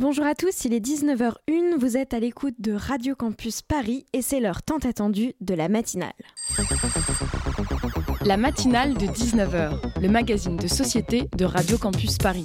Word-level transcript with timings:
Bonjour 0.00 0.24
à 0.24 0.34
tous, 0.34 0.64
il 0.64 0.72
est 0.72 0.80
19h01, 0.80 1.76
vous 1.78 1.98
êtes 1.98 2.14
à 2.14 2.20
l'écoute 2.20 2.54
de 2.58 2.72
Radio 2.72 3.14
Campus 3.14 3.60
Paris 3.60 4.06
et 4.14 4.22
c'est 4.22 4.40
l'heure 4.40 4.62
tant 4.62 4.78
attendue 4.78 5.34
de 5.42 5.52
la 5.52 5.68
matinale. 5.68 6.14
La 8.24 8.38
matinale 8.38 8.94
de 8.94 9.04
19h, 9.04 10.00
le 10.00 10.08
magazine 10.08 10.56
de 10.56 10.68
société 10.68 11.28
de 11.36 11.44
Radio 11.44 11.76
Campus 11.76 12.16
Paris. 12.16 12.44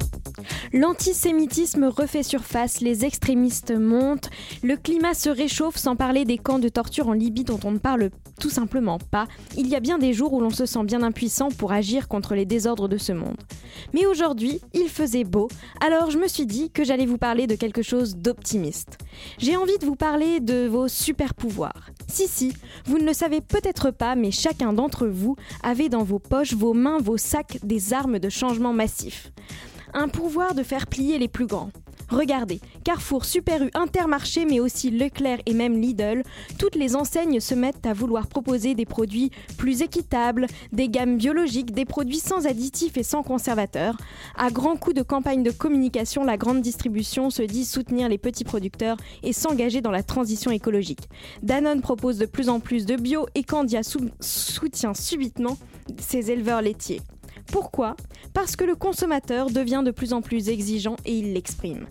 L'antisémitisme 0.73 1.85
refait 1.85 2.23
surface, 2.23 2.81
les 2.81 3.05
extrémistes 3.05 3.71
montent, 3.71 4.29
le 4.63 4.77
climat 4.77 5.13
se 5.13 5.29
réchauffe 5.29 5.77
sans 5.77 5.95
parler 5.95 6.25
des 6.25 6.37
camps 6.37 6.59
de 6.59 6.69
torture 6.69 7.09
en 7.09 7.13
Libye 7.13 7.43
dont 7.43 7.59
on 7.63 7.71
ne 7.71 7.77
parle 7.77 8.09
tout 8.39 8.49
simplement 8.49 8.97
pas. 8.97 9.27
Il 9.57 9.67
y 9.67 9.75
a 9.75 9.79
bien 9.79 9.97
des 9.97 10.13
jours 10.13 10.33
où 10.33 10.41
l'on 10.41 10.49
se 10.49 10.65
sent 10.65 10.83
bien 10.83 11.03
impuissant 11.03 11.49
pour 11.49 11.71
agir 11.71 12.07
contre 12.07 12.35
les 12.35 12.45
désordres 12.45 12.87
de 12.87 12.97
ce 12.97 13.11
monde. 13.11 13.37
Mais 13.93 14.05
aujourd'hui, 14.05 14.59
il 14.73 14.89
faisait 14.89 15.23
beau, 15.23 15.47
alors 15.85 16.11
je 16.11 16.17
me 16.17 16.27
suis 16.27 16.45
dit 16.45 16.71
que 16.71 16.83
j'allais 16.83 17.05
vous 17.05 17.17
parler 17.17 17.47
de 17.47 17.55
quelque 17.55 17.81
chose 17.81 18.15
d'optimiste. 18.15 18.97
J'ai 19.37 19.55
envie 19.55 19.77
de 19.77 19.85
vous 19.85 19.95
parler 19.95 20.39
de 20.39 20.67
vos 20.67 20.87
super 20.87 21.33
pouvoirs. 21.33 21.91
Si, 22.07 22.27
si, 22.27 22.53
vous 22.85 22.97
ne 22.97 23.05
le 23.05 23.13
savez 23.13 23.41
peut-être 23.41 23.91
pas, 23.91 24.15
mais 24.15 24.31
chacun 24.31 24.73
d'entre 24.73 25.07
vous 25.07 25.35
avait 25.63 25.89
dans 25.89 26.03
vos 26.03 26.19
poches, 26.19 26.53
vos 26.53 26.73
mains, 26.73 26.97
vos 26.99 27.17
sacs 27.17 27.59
des 27.63 27.93
armes 27.93 28.19
de 28.19 28.29
changement 28.29 28.73
massif 28.73 29.31
un 29.93 30.07
pouvoir 30.07 30.55
de 30.55 30.63
faire 30.63 30.87
plier 30.87 31.19
les 31.19 31.27
plus 31.27 31.47
grands. 31.47 31.71
Regardez, 32.11 32.59
Carrefour, 32.83 33.23
Super 33.23 33.63
U, 33.63 33.69
Intermarché, 33.73 34.43
mais 34.43 34.59
aussi 34.59 34.91
Leclerc 34.91 35.39
et 35.45 35.53
même 35.53 35.79
Lidl, 35.79 36.23
toutes 36.59 36.75
les 36.75 36.97
enseignes 36.97 37.39
se 37.39 37.55
mettent 37.55 37.85
à 37.85 37.93
vouloir 37.93 38.27
proposer 38.27 38.75
des 38.75 38.85
produits 38.85 39.31
plus 39.57 39.81
équitables, 39.81 40.47
des 40.73 40.89
gammes 40.89 41.15
biologiques, 41.15 41.71
des 41.71 41.85
produits 41.85 42.19
sans 42.19 42.47
additifs 42.47 42.97
et 42.97 43.03
sans 43.03 43.23
conservateurs. 43.23 43.95
À 44.35 44.49
grands 44.49 44.75
coups 44.75 44.97
de 44.97 45.03
campagne 45.03 45.41
de 45.41 45.51
communication, 45.51 46.25
la 46.25 46.35
grande 46.35 46.61
distribution 46.61 47.29
se 47.29 47.43
dit 47.43 47.63
soutenir 47.63 48.09
les 48.09 48.17
petits 48.17 48.43
producteurs 48.43 48.97
et 49.23 49.31
s'engager 49.31 49.79
dans 49.79 49.91
la 49.91 50.03
transition 50.03 50.51
écologique. 50.51 51.07
Danone 51.43 51.79
propose 51.79 52.17
de 52.17 52.25
plus 52.25 52.49
en 52.49 52.59
plus 52.59 52.85
de 52.85 52.97
bio 52.97 53.25
et 53.35 53.43
Candia 53.43 53.83
soutient 54.19 54.93
subitement 54.93 55.57
ses 55.97 56.29
éleveurs 56.29 56.61
laitiers. 56.61 56.99
Pourquoi? 57.47 57.95
Parce 58.33 58.55
que 58.55 58.63
le 58.63 58.75
consommateur 58.75 59.49
devient 59.49 59.83
de 59.85 59.91
plus 59.91 60.13
en 60.13 60.21
plus 60.21 60.49
exigeant 60.49 60.95
et 61.05 61.17
il 61.17 61.33
l'exprime. 61.33 61.87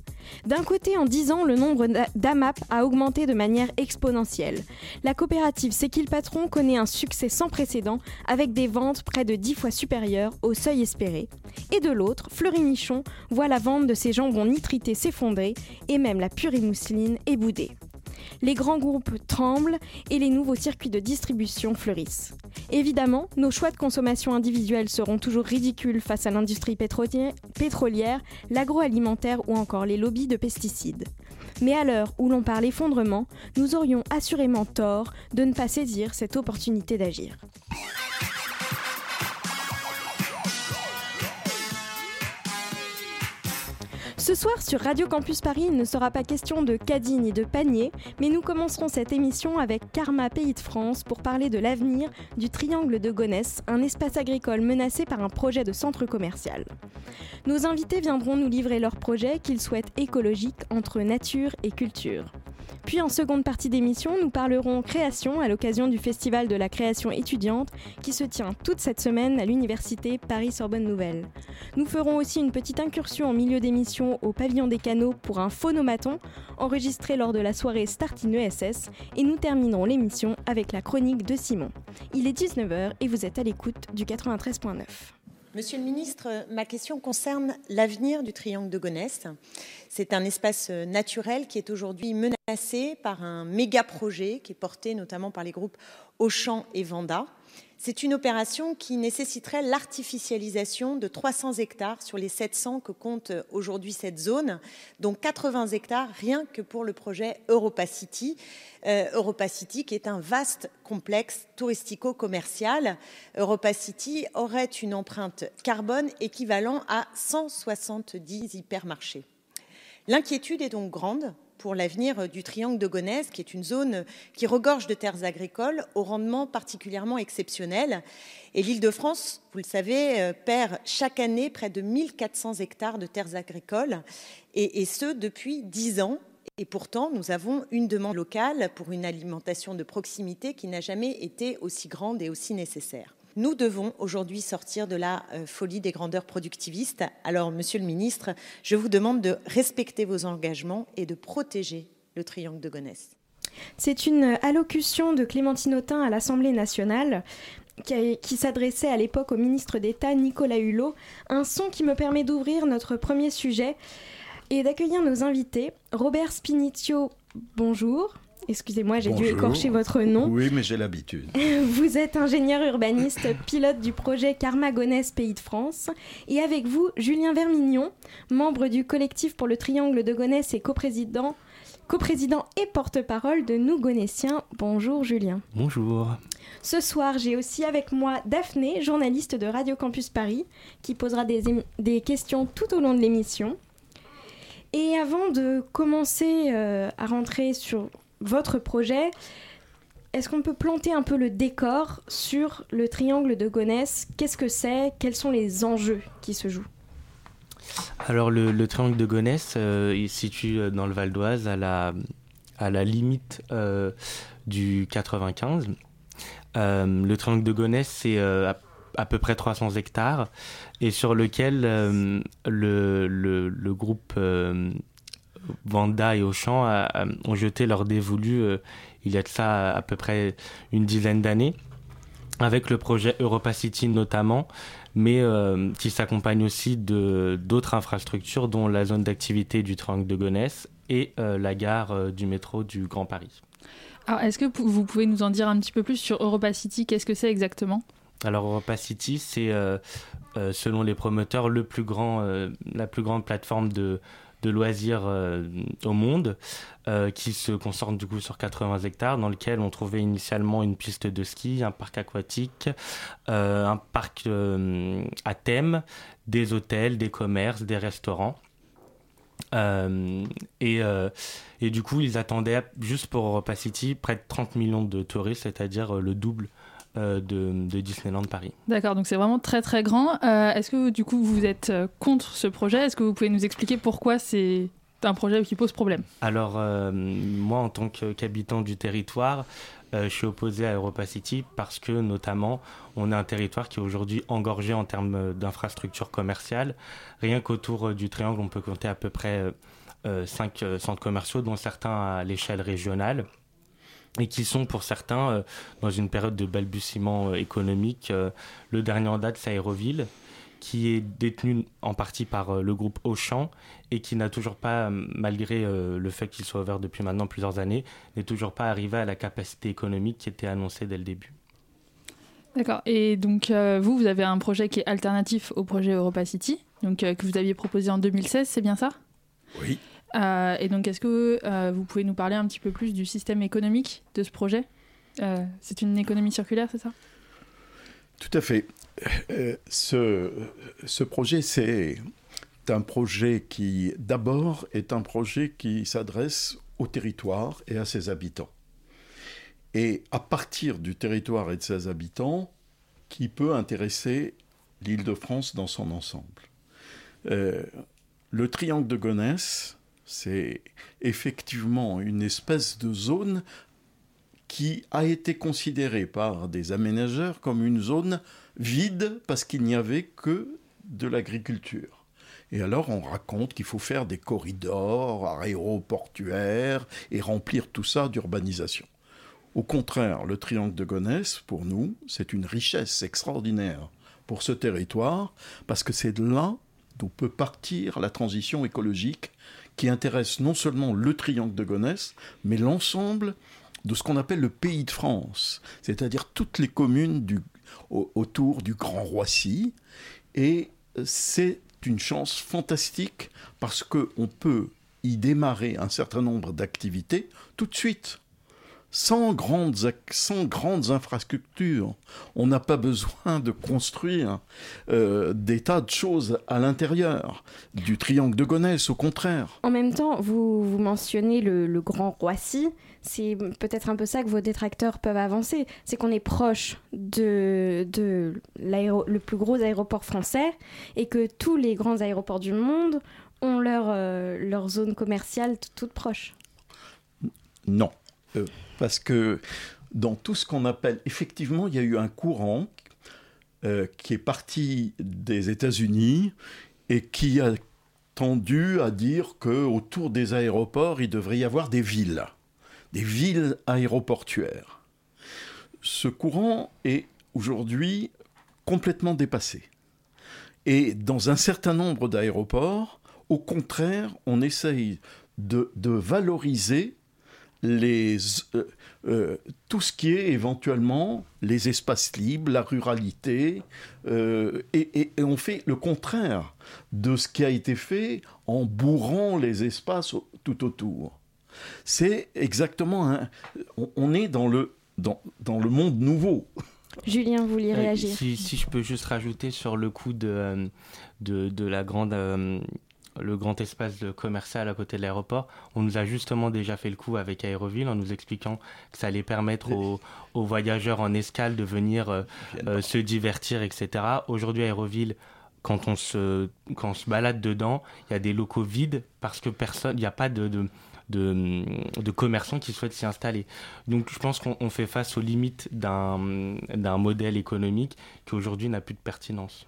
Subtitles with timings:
[0.46, 4.62] D'un côté, en 10 ans, le nombre d'AMAP a augmenté de manière exponentielle.
[5.04, 9.54] La coopérative C'est patron connaît un succès sans précédent avec des ventes près de 10
[9.54, 11.28] fois supérieures au seuil espéré.
[11.72, 15.54] Et de l'autre, Fleury Michon voit la vente de ses jambons nitrités s'effondrer
[15.88, 17.70] et même la purée mousseline est boudée
[18.42, 19.78] les grands groupes tremblent
[20.10, 22.34] et les nouveaux circuits de distribution fleurissent.
[22.70, 29.56] Évidemment, nos choix de consommation individuels seront toujours ridicules face à l'industrie pétrolière, l'agroalimentaire ou
[29.56, 31.04] encore les lobbies de pesticides.
[31.62, 33.26] Mais à l'heure où l'on parle effondrement,
[33.56, 37.36] nous aurions assurément tort de ne pas saisir cette opportunité d'agir.
[44.30, 47.42] Ce soir sur Radio Campus Paris, il ne sera pas question de caddie ni de
[47.42, 52.08] panier, mais nous commencerons cette émission avec Karma Pays de France pour parler de l'avenir
[52.36, 56.64] du triangle de Gonesse, un espace agricole menacé par un projet de centre commercial.
[57.46, 62.30] Nos invités viendront nous livrer leur projet qu'ils souhaitent écologique entre nature et culture.
[62.84, 67.10] Puis en seconde partie d'émission, nous parlerons création à l'occasion du Festival de la création
[67.10, 67.68] étudiante
[68.02, 71.26] qui se tient toute cette semaine à l'Université Paris-Sorbonne Nouvelle.
[71.76, 75.50] Nous ferons aussi une petite incursion en milieu d'émission au pavillon des canaux pour un
[75.50, 76.18] phonomaton
[76.58, 81.24] enregistré lors de la soirée Start in ESS et nous terminerons l'émission avec la chronique
[81.24, 81.70] de Simon.
[82.14, 84.82] Il est 19h et vous êtes à l'écoute du 93.9.
[85.52, 89.26] Monsieur le ministre, ma question concerne l'avenir du triangle de Gonesse.
[89.88, 94.94] C'est un espace naturel qui est aujourd'hui menacé par un méga projet qui est porté
[94.94, 95.76] notamment par les groupes
[96.20, 97.26] Auchan et Vanda.
[97.82, 103.94] C'est une opération qui nécessiterait l'artificialisation de 300 hectares sur les 700 que compte aujourd'hui
[103.94, 104.60] cette zone,
[105.00, 108.36] dont 80 hectares rien que pour le projet EuropaCity.
[108.84, 112.98] Euh, EuropaCity qui est un vaste complexe touristico-commercial.
[113.38, 119.24] EuropaCity aurait une empreinte carbone équivalent à 170 hypermarchés.
[120.10, 124.04] L'inquiétude est donc grande pour l'avenir du triangle de Gonesse, qui est une zone
[124.34, 128.02] qui regorge de terres agricoles au rendement particulièrement exceptionnel.
[128.54, 133.36] Et l'Île-de-France, vous le savez, euh, perd chaque année près de 1400 hectares de terres
[133.36, 134.02] agricoles,
[134.54, 136.18] et, et ce depuis 10 ans.
[136.58, 141.22] Et pourtant, nous avons une demande locale pour une alimentation de proximité qui n'a jamais
[141.22, 143.14] été aussi grande et aussi nécessaire.
[143.40, 147.04] Nous devons aujourd'hui sortir de la euh, folie des grandeurs productivistes.
[147.24, 152.22] Alors, Monsieur le Ministre, je vous demande de respecter vos engagements et de protéger le
[152.22, 153.16] triangle de Gonesse.
[153.78, 157.24] C'est une allocution de Clémentine Autain à l'Assemblée nationale
[157.86, 160.94] qui, qui s'adressait à l'époque au ministre d'État Nicolas Hulot,
[161.30, 163.74] un son qui me permet d'ouvrir notre premier sujet
[164.50, 165.72] et d'accueillir nos invités.
[165.92, 167.10] Robert Spinitio,
[167.56, 168.12] bonjour.
[168.48, 170.26] Excusez-moi, j'ai dû écorcher votre nom.
[170.28, 171.28] Oui, mais j'ai l'habitude.
[171.64, 175.90] Vous êtes ingénieur urbaniste, pilote du projet Carmagonès Pays de France.
[176.28, 177.92] Et avec vous, Julien Vermignon,
[178.30, 181.36] membre du collectif pour le Triangle de Gonesse et coprésident,
[181.86, 184.42] coprésident et porte-parole de Nous Gonéciens.
[184.58, 185.40] Bonjour Julien.
[185.54, 186.08] Bonjour.
[186.62, 190.44] Ce soir, j'ai aussi avec moi Daphné, journaliste de Radio Campus Paris,
[190.82, 191.42] qui posera des,
[191.78, 193.56] des questions tout au long de l'émission.
[194.72, 197.90] Et avant de commencer euh, à rentrer sur
[198.20, 199.10] votre projet.
[200.12, 204.08] est-ce qu'on peut planter un peu le décor sur le triangle de Gonesse?
[204.16, 204.92] Qu'est-ce que c'est?
[204.98, 206.66] Quels sont les enjeux qui se jouent?
[207.98, 211.56] Alors le, triangle de Gonesse, euh, il se situe euh, dans le Val d'Oise à
[211.56, 211.92] la,
[212.58, 213.92] à limite euh,
[214.46, 215.68] du 95.
[216.56, 220.28] le triangle de Gonesse, c'est à, peu près 300 hectares
[220.80, 222.22] et sur lequel le,
[223.08, 224.14] le, groupe
[225.64, 226.86] Vanda et Auchan
[227.26, 228.58] ont jeté leur dévolu
[229.04, 230.36] il y a de ça à peu près
[230.72, 231.54] une dizaine d'années,
[232.38, 234.48] avec le projet Europa City notamment,
[234.94, 240.68] mais euh, qui s'accompagne aussi d'autres infrastructures, dont la zone d'activité du triangle de Gonesse
[240.88, 243.42] et euh, la gare euh, du métro du Grand Paris.
[244.06, 246.86] Alors, est-ce que vous pouvez nous en dire un petit peu plus sur Europa City?
[246.86, 247.82] Qu'est-ce que c'est exactement?
[248.24, 249.50] Alors Europa City, c'est
[250.52, 252.22] selon les promoteurs le plus grand,
[252.74, 254.00] la plus grande plateforme de,
[254.42, 255.48] de loisirs euh,
[255.84, 256.36] au monde,
[256.88, 260.76] euh, qui se concentre du coup sur 80 hectares, dans lequel on trouvait initialement une
[260.76, 262.70] piste de ski, un parc aquatique,
[263.28, 264.28] euh, un parc
[265.24, 265.82] à thème,
[266.26, 268.36] des hôtels, des commerces, des restaurants.
[269.52, 270.80] et,
[271.60, 275.42] et, du coup, ils attendaient juste pour Europa City près de 30 millions de touristes,
[275.42, 276.48] c'est-à-dire le double
[276.96, 278.50] euh, de, Disneyland Paris.
[278.66, 280.18] D'accord, donc c'est vraiment très très grand.
[280.24, 282.78] Euh, est-ce que du coup vous êtes euh, contre ce projet?
[282.78, 284.70] Est-ce que vous pouvez nous expliquer pourquoi c'est
[285.04, 286.02] un projet qui pose problème?
[286.20, 286.54] Alors
[286.92, 289.44] moi en tant qu'habitant du territoire,
[289.92, 292.60] je suis opposé à Europa City parce que notamment
[292.96, 296.74] on a un territoire qui est aujourd'hui engorgé en termes d'infrastructures commerciales.
[297.22, 299.54] Rien qu'autour du triangle on peut compter à peu près
[300.04, 303.26] 5 centres commerciaux dont certains à l'échelle régionale
[304.18, 305.42] et qui sont pour certains euh,
[305.80, 308.10] dans une période de balbutiement euh, économique.
[308.10, 308.30] Euh,
[308.70, 310.06] le dernier en date, c'est Aéroville,
[310.58, 313.50] qui est détenu en partie par le groupe Auchan
[313.90, 317.82] et qui n'a toujours pas, malgré le fait qu'il soit ouvert depuis maintenant plusieurs années,
[318.14, 321.32] n'est toujours pas arrivé à la capacité économique qui était annoncée dès le début.
[322.54, 322.82] D'accord.
[322.84, 326.98] Et donc, vous, vous avez un projet qui est alternatif au projet Europa City, donc,
[326.98, 328.90] que vous aviez proposé en 2016, c'est bien ça?
[329.62, 329.78] Oui.
[330.14, 333.06] Euh, et donc, est-ce que euh, vous pouvez nous parler un petit peu plus du
[333.06, 334.64] système économique de ce projet?
[335.22, 336.92] Euh, C'est une économie circulaire, c'est ça?
[338.18, 338.66] Tout à fait.
[339.68, 340.30] ce,
[340.84, 341.98] ce projet, c'est
[342.68, 348.50] un projet qui, d'abord, est un projet qui s'adresse au territoire et à ses habitants.
[349.72, 352.52] Et à partir du territoire et de ses habitants,
[353.08, 354.34] qui peut intéresser
[354.82, 356.42] l'île de France dans son ensemble.
[357.24, 359.79] le triangle de Gonesse,
[360.10, 360.62] c'est
[361.00, 363.44] effectivement une espèce de zone
[364.48, 368.20] qui a été considérée par des aménageurs comme une zone
[368.58, 372.04] vide parce qu'il n'y avait que de l'agriculture.
[372.50, 378.86] Et alors on raconte qu'il faut faire des corridors aéroportuaires et remplir tout ça d'urbanisation.
[379.54, 383.90] Au contraire, le triangle de Gonesse, pour nous, c'est une richesse extraordinaire
[384.26, 385.34] pour ce territoire,
[385.68, 386.56] parce que c'est de là
[386.98, 389.30] d'où peut partir la transition écologique
[389.80, 393.34] qui intéresse non seulement le triangle de Gonesse, mais l'ensemble
[393.86, 397.26] de ce qu'on appelle le pays de France, c'est-à-dire toutes les communes
[397.88, 399.72] autour du Grand Roissy.
[400.34, 400.68] Et
[401.06, 404.68] c'est une chance fantastique parce qu'on peut
[405.02, 408.19] y démarrer un certain nombre d'activités tout de suite
[408.90, 409.76] sans grandes,
[410.10, 411.94] sans grandes infrastructures.
[412.34, 414.40] On n'a pas besoin de construire
[414.88, 419.60] euh, des tas de choses à l'intérieur du triangle de Gonesse, au contraire.
[419.62, 422.68] En même temps, vous, vous mentionnez le, Grand Roissy.
[423.00, 425.66] C'est peut-être un peu ça que vos détracteurs peuvent avancer.
[425.86, 430.52] C'est qu'on est proche de, de le plus gros aéroport français
[430.96, 433.00] et que tous les grands aéroports du monde
[433.40, 436.34] ont leur, euh, leur zone commerciale toute proche.
[437.66, 437.90] Non.
[438.36, 438.46] Euh,
[438.78, 439.40] parce que
[439.92, 442.68] dans tout ce qu'on appelle, effectivement, il y a eu un courant
[443.64, 446.32] euh, qui est parti des États-Unis
[446.88, 447.54] et qui a
[448.14, 452.24] tendu à dire que autour des aéroports, il devrait y avoir des villes,
[452.92, 454.80] des villes aéroportuaires.
[455.82, 458.10] Ce courant est aujourd'hui
[458.64, 459.62] complètement dépassé.
[460.66, 465.00] Et dans un certain nombre d'aéroports, au contraire, on essaye
[465.38, 466.96] de, de valoriser
[467.62, 468.16] les,
[468.54, 468.64] euh,
[469.06, 469.36] euh,
[469.68, 473.62] tout ce qui est éventuellement les espaces libres, la ruralité,
[474.06, 476.54] euh, et, on fait le contraire
[476.92, 480.14] de ce qui a été fait en bourrant les espaces
[480.44, 481.18] tout autour.
[481.84, 483.28] C'est exactement un,
[483.96, 486.46] on, est dans le, dans, dans le monde nouveau.
[487.06, 490.70] Julien, vous voulez réagir si, si, je peux juste rajouter sur le coup de,
[491.20, 492.14] de, de la grande
[493.18, 495.48] le grand espace commercial à côté de l'aéroport.
[495.74, 498.58] On nous a justement déjà fait le coup avec Aéroville en nous expliquant
[498.92, 500.00] que ça allait permettre aux,
[500.34, 502.22] voyageurs en escale de venir euh,
[502.66, 504.04] euh, se divertir, etc.
[504.28, 505.16] Aujourd'hui, Aéroville,
[505.62, 509.40] quand on, se, quand on se balade dedans, il y a des locaux vides parce
[509.40, 510.68] que personne, il n'y a pas de, de
[511.10, 513.46] de, commerçants qui souhaitent s'y installer.
[513.88, 516.18] Donc je pense qu'on fait face aux limites d'un
[516.98, 519.66] modèle économique qui aujourd'hui n'a plus de pertinence.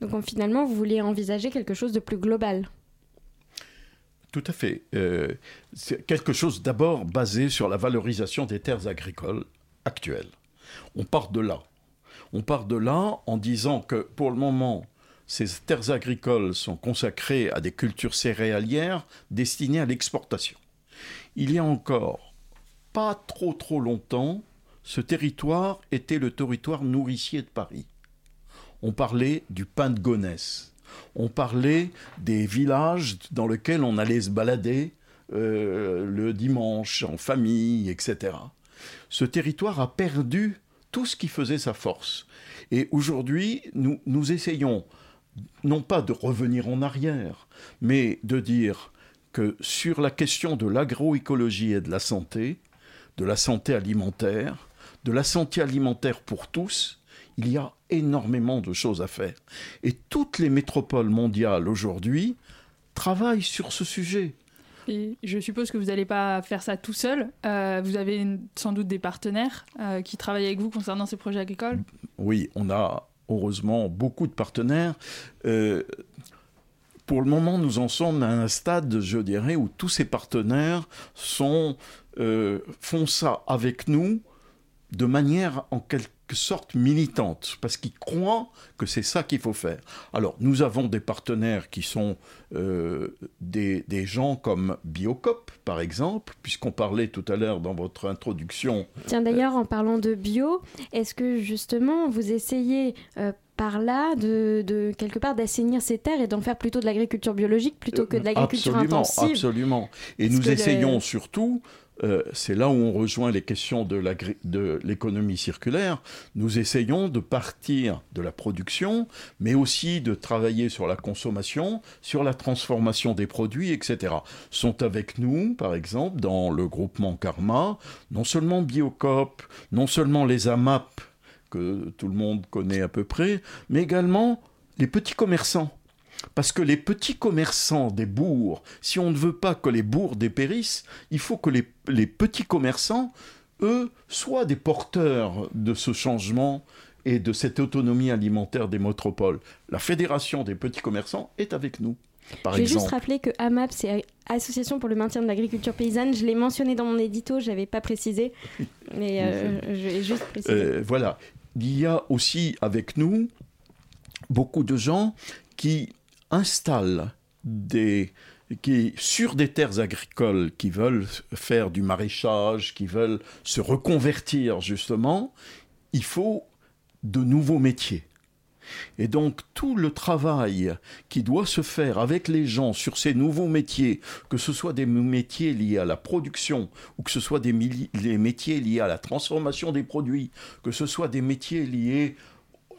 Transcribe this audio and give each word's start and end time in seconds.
Donc 0.00 0.24
finalement, 0.24 0.64
vous 0.64 0.74
voulez 0.74 1.00
envisager 1.00 1.50
quelque 1.50 1.74
chose 1.74 1.92
de 1.92 2.00
plus 2.00 2.16
global 2.16 2.68
tout 4.34 4.42
à 4.48 4.52
fait. 4.52 4.82
Euh, 4.96 5.28
c'est 5.74 6.04
quelque 6.04 6.32
chose 6.32 6.60
d'abord 6.60 7.04
basé 7.04 7.48
sur 7.48 7.68
la 7.68 7.76
valorisation 7.76 8.46
des 8.46 8.58
terres 8.58 8.88
agricoles 8.88 9.44
actuelles. 9.84 10.30
On 10.96 11.04
part 11.04 11.30
de 11.30 11.38
là. 11.38 11.62
On 12.32 12.42
part 12.42 12.64
de 12.64 12.74
là 12.74 13.20
en 13.28 13.36
disant 13.36 13.80
que 13.80 14.02
pour 14.16 14.32
le 14.32 14.36
moment, 14.36 14.86
ces 15.28 15.46
terres 15.64 15.92
agricoles 15.92 16.52
sont 16.52 16.76
consacrées 16.76 17.48
à 17.52 17.60
des 17.60 17.70
cultures 17.70 18.16
céréalières 18.16 19.06
destinées 19.30 19.78
à 19.78 19.86
l'exportation. 19.86 20.58
Il 21.36 21.52
y 21.52 21.58
a 21.58 21.64
encore 21.64 22.34
pas 22.92 23.14
trop 23.14 23.52
trop 23.52 23.78
longtemps, 23.78 24.42
ce 24.82 25.00
territoire 25.00 25.80
était 25.92 26.18
le 26.18 26.32
territoire 26.32 26.82
nourricier 26.82 27.42
de 27.42 27.46
Paris. 27.46 27.86
On 28.82 28.90
parlait 28.90 29.44
du 29.48 29.64
pain 29.64 29.90
de 29.90 30.00
Gonesse 30.00 30.73
on 31.14 31.28
parlait 31.28 31.90
des 32.18 32.46
villages 32.46 33.18
dans 33.30 33.46
lesquels 33.46 33.84
on 33.84 33.98
allait 33.98 34.20
se 34.20 34.30
balader 34.30 34.92
euh, 35.32 36.04
le 36.06 36.32
dimanche 36.32 37.02
en 37.02 37.16
famille, 37.16 37.88
etc. 37.88 38.36
Ce 39.08 39.24
territoire 39.24 39.80
a 39.80 39.96
perdu 39.96 40.60
tout 40.92 41.06
ce 41.06 41.16
qui 41.16 41.28
faisait 41.28 41.58
sa 41.58 41.74
force. 41.74 42.26
Et 42.70 42.88
aujourd'hui, 42.90 43.62
nous, 43.74 44.00
nous 44.06 44.32
essayons 44.32 44.84
non 45.62 45.82
pas 45.82 46.02
de 46.02 46.12
revenir 46.12 46.68
en 46.68 46.82
arrière, 46.82 47.48
mais 47.80 48.20
de 48.22 48.38
dire 48.38 48.92
que 49.32 49.56
sur 49.60 50.00
la 50.00 50.10
question 50.10 50.56
de 50.56 50.68
l'agroécologie 50.68 51.72
et 51.72 51.80
de 51.80 51.90
la 51.90 51.98
santé, 51.98 52.58
de 53.16 53.24
la 53.24 53.36
santé 53.36 53.74
alimentaire, 53.74 54.68
de 55.04 55.12
la 55.12 55.24
santé 55.24 55.60
alimentaire 55.60 56.20
pour 56.20 56.48
tous, 56.48 57.02
il 57.36 57.48
y 57.48 57.56
a 57.56 57.72
énormément 57.90 58.60
de 58.60 58.72
choses 58.72 59.02
à 59.02 59.06
faire. 59.06 59.34
Et 59.82 59.92
toutes 59.92 60.38
les 60.38 60.50
métropoles 60.50 61.08
mondiales 61.08 61.68
aujourd'hui 61.68 62.36
travaillent 62.94 63.42
sur 63.42 63.72
ce 63.72 63.84
sujet. 63.84 64.34
Et 64.86 65.16
je 65.22 65.38
suppose 65.38 65.70
que 65.70 65.78
vous 65.78 65.86
n'allez 65.86 66.04
pas 66.04 66.42
faire 66.42 66.62
ça 66.62 66.76
tout 66.76 66.92
seul. 66.92 67.30
Euh, 67.46 67.80
vous 67.82 67.96
avez 67.96 68.26
sans 68.54 68.72
doute 68.72 68.86
des 68.86 68.98
partenaires 68.98 69.64
euh, 69.80 70.02
qui 70.02 70.16
travaillent 70.16 70.46
avec 70.46 70.60
vous 70.60 70.70
concernant 70.70 71.06
ces 71.06 71.16
projets 71.16 71.40
agricoles 71.40 71.80
Oui, 72.18 72.50
on 72.54 72.70
a 72.70 73.08
heureusement 73.28 73.88
beaucoup 73.88 74.26
de 74.26 74.32
partenaires. 74.32 74.94
Euh, 75.46 75.84
pour 77.06 77.22
le 77.22 77.30
moment, 77.30 77.58
nous 77.58 77.78
en 77.78 77.88
sommes 77.88 78.22
à 78.22 78.28
un 78.28 78.48
stade, 78.48 79.00
je 79.00 79.18
dirais, 79.18 79.56
où 79.56 79.68
tous 79.76 79.88
ces 79.88 80.04
partenaires 80.04 80.88
sont, 81.14 81.76
font 82.80 83.06
ça 83.06 83.42
avec 83.46 83.88
nous 83.88 84.22
de 84.96 85.06
manière 85.06 85.64
en 85.70 85.80
quelque 85.80 86.14
sorte 86.32 86.74
militante, 86.74 87.58
parce 87.60 87.76
qu'ils 87.76 87.92
croient 87.92 88.48
que 88.78 88.86
c'est 88.86 89.02
ça 89.02 89.22
qu'il 89.22 89.38
faut 89.38 89.52
faire. 89.52 89.78
Alors, 90.12 90.36
nous 90.40 90.62
avons 90.62 90.84
des 90.84 91.00
partenaires 91.00 91.70
qui 91.70 91.82
sont 91.82 92.16
euh, 92.54 93.16
des, 93.40 93.84
des, 93.88 94.06
gens 94.06 94.36
comme 94.36 94.76
Biocop, 94.84 95.50
par 95.64 95.80
exemple, 95.80 96.34
puisqu'on 96.42 96.72
parlait 96.72 97.08
tout 97.08 97.24
à 97.28 97.36
l'heure 97.36 97.60
dans 97.60 97.74
votre 97.74 98.08
introduction. 98.08 98.86
Tiens, 99.06 99.22
d'ailleurs, 99.22 99.54
en 99.54 99.64
parlant 99.64 99.98
de 99.98 100.14
bio, 100.14 100.62
est-ce 100.92 101.14
que 101.14 101.38
justement 101.38 102.08
vous 102.08 102.32
essayez 102.32 102.94
euh, 103.18 103.32
par 103.56 103.78
là 103.78 104.14
de, 104.16 104.64
de, 104.66 104.92
quelque 104.96 105.18
part 105.18 105.34
d'assainir 105.34 105.80
ces 105.82 105.98
terres 105.98 106.20
et 106.20 106.26
d'en 106.26 106.40
faire 106.40 106.56
plutôt 106.56 106.80
de 106.80 106.86
l'agriculture 106.86 107.34
biologique 107.34 107.78
plutôt 107.78 108.06
que 108.06 108.16
de 108.16 108.24
l'agriculture 108.24 108.76
intensive? 108.76 109.30
Absolument, 109.30 109.90
Et 110.18 110.28
nous 110.28 110.48
essayons 110.48 111.00
surtout 111.00 111.62
euh, 112.02 112.22
c'est 112.32 112.54
là 112.54 112.68
où 112.68 112.72
on 112.72 112.92
rejoint 112.92 113.30
les 113.30 113.42
questions 113.42 113.84
de 113.84 114.80
l'économie 114.82 115.36
circulaire. 115.36 116.02
Nous 116.34 116.58
essayons 116.58 117.08
de 117.08 117.20
partir 117.20 118.02
de 118.12 118.22
la 118.22 118.32
production, 118.32 119.06
mais 119.38 119.54
aussi 119.54 120.00
de 120.00 120.14
travailler 120.14 120.68
sur 120.68 120.86
la 120.86 120.96
consommation, 120.96 121.82
sur 122.02 122.24
la 122.24 122.34
transformation 122.34 123.14
des 123.14 123.26
produits, 123.26 123.70
etc. 123.70 124.14
Sont 124.50 124.82
avec 124.82 125.18
nous, 125.18 125.54
par 125.54 125.74
exemple, 125.74 126.20
dans 126.20 126.50
le 126.50 126.66
groupement 126.66 127.16
Karma, 127.16 127.78
non 128.10 128.24
seulement 128.24 128.62
Biocop, 128.62 129.42
non 129.70 129.86
seulement 129.86 130.24
les 130.24 130.48
AMAP, 130.48 131.00
que 131.50 131.92
tout 131.96 132.08
le 132.08 132.14
monde 132.14 132.46
connaît 132.50 132.80
à 132.80 132.88
peu 132.88 133.04
près, 133.04 133.40
mais 133.70 133.82
également 133.82 134.42
les 134.78 134.88
petits 134.88 135.14
commerçants 135.14 135.70
parce 136.34 136.52
que 136.52 136.62
les 136.62 136.76
petits 136.76 137.16
commerçants 137.16 137.88
des 137.90 138.06
bourgs, 138.06 138.62
si 138.80 138.98
on 138.98 139.10
ne 139.10 139.16
veut 139.16 139.36
pas 139.36 139.54
que 139.54 139.68
les 139.68 139.82
bourgs 139.82 140.16
dépérissent, 140.16 140.84
il 141.10 141.18
faut 141.18 141.36
que 141.36 141.50
les, 141.50 142.06
petits 142.06 142.44
commerçants, 142.44 143.12
eux, 143.60 143.90
soient 144.08 144.44
des 144.44 144.56
porteurs 144.56 145.48
de 145.54 145.74
ce 145.74 145.92
changement 145.92 146.64
et 147.04 147.18
de 147.18 147.32
cette 147.32 147.60
autonomie 147.60 148.10
alimentaire 148.10 148.68
des 148.68 148.78
métropoles. 148.78 149.40
La 149.68 149.78
Fédération 149.78 150.42
des 150.42 150.54
petits 150.54 150.80
commerçants 150.80 151.30
est 151.38 151.52
avec 151.52 151.80
nous. 151.80 151.96
Par 152.42 152.54
je 152.54 152.60
vais 152.60 152.66
juste 152.66 152.88
rappeler 152.88 153.18
que 153.18 153.30
AMAP, 153.36 153.70
c'est 153.70 154.06
Association 154.26 154.78
pour 154.78 154.88
le 154.88 154.94
maintien 154.94 155.20
de 155.20 155.26
l'agriculture 155.26 155.74
paysanne. 155.74 156.14
Je 156.14 156.24
l'ai 156.24 156.34
mentionné 156.34 156.74
dans 156.74 156.86
mon 156.86 156.96
édito, 156.96 157.40
je 157.40 157.50
n'avais 157.50 157.66
pas 157.66 157.82
précisé, 157.82 158.32
mais 158.96 159.22
euh, 159.22 159.60
je 159.74 159.88
vais 159.88 160.02
juste 160.02 160.24
préciser. 160.24 160.54
Euh, 160.54 160.82
voilà. 160.82 161.18
Il 161.56 161.78
y 161.78 161.84
a 161.84 162.02
aussi 162.08 162.56
avec 162.62 162.96
nous 162.96 163.28
beaucoup 164.30 164.64
de 164.64 164.76
gens 164.76 165.14
qui 165.56 165.92
installe 166.34 167.12
des, 167.44 168.12
qui, 168.62 168.92
sur 168.96 169.34
des 169.34 169.48
terres 169.52 169.80
agricoles 169.80 170.50
qui 170.56 170.70
veulent 170.70 171.06
faire 171.34 171.70
du 171.70 171.82
maraîchage, 171.82 172.74
qui 172.74 172.86
veulent 172.86 173.20
se 173.42 173.60
reconvertir 173.60 174.60
justement, 174.60 175.32
il 175.92 176.04
faut 176.04 176.44
de 177.02 177.20
nouveaux 177.20 177.58
métiers. 177.58 178.04
Et 178.96 179.08
donc 179.08 179.40
tout 179.52 179.76
le 179.76 179.90
travail 179.90 180.74
qui 181.10 181.22
doit 181.22 181.44
se 181.44 181.60
faire 181.60 181.98
avec 181.98 182.28
les 182.28 182.46
gens 182.46 182.72
sur 182.72 182.96
ces 182.96 183.12
nouveaux 183.12 183.46
métiers, 183.46 184.00
que 184.30 184.38
ce 184.38 184.54
soit 184.54 184.72
des 184.72 184.86
métiers 184.86 185.52
liés 185.52 185.78
à 185.78 185.84
la 185.84 185.98
production 185.98 186.70
ou 186.96 187.02
que 187.02 187.10
ce 187.10 187.20
soit 187.20 187.40
des, 187.40 187.52
des 187.52 188.18
métiers 188.18 188.60
liés 188.60 188.80
à 188.80 188.88
la 188.88 188.96
transformation 188.96 189.70
des 189.70 189.82
produits, 189.82 190.30
que 190.62 190.72
ce 190.72 190.86
soit 190.86 191.08
des 191.08 191.20
métiers 191.20 191.66
liés 191.66 192.16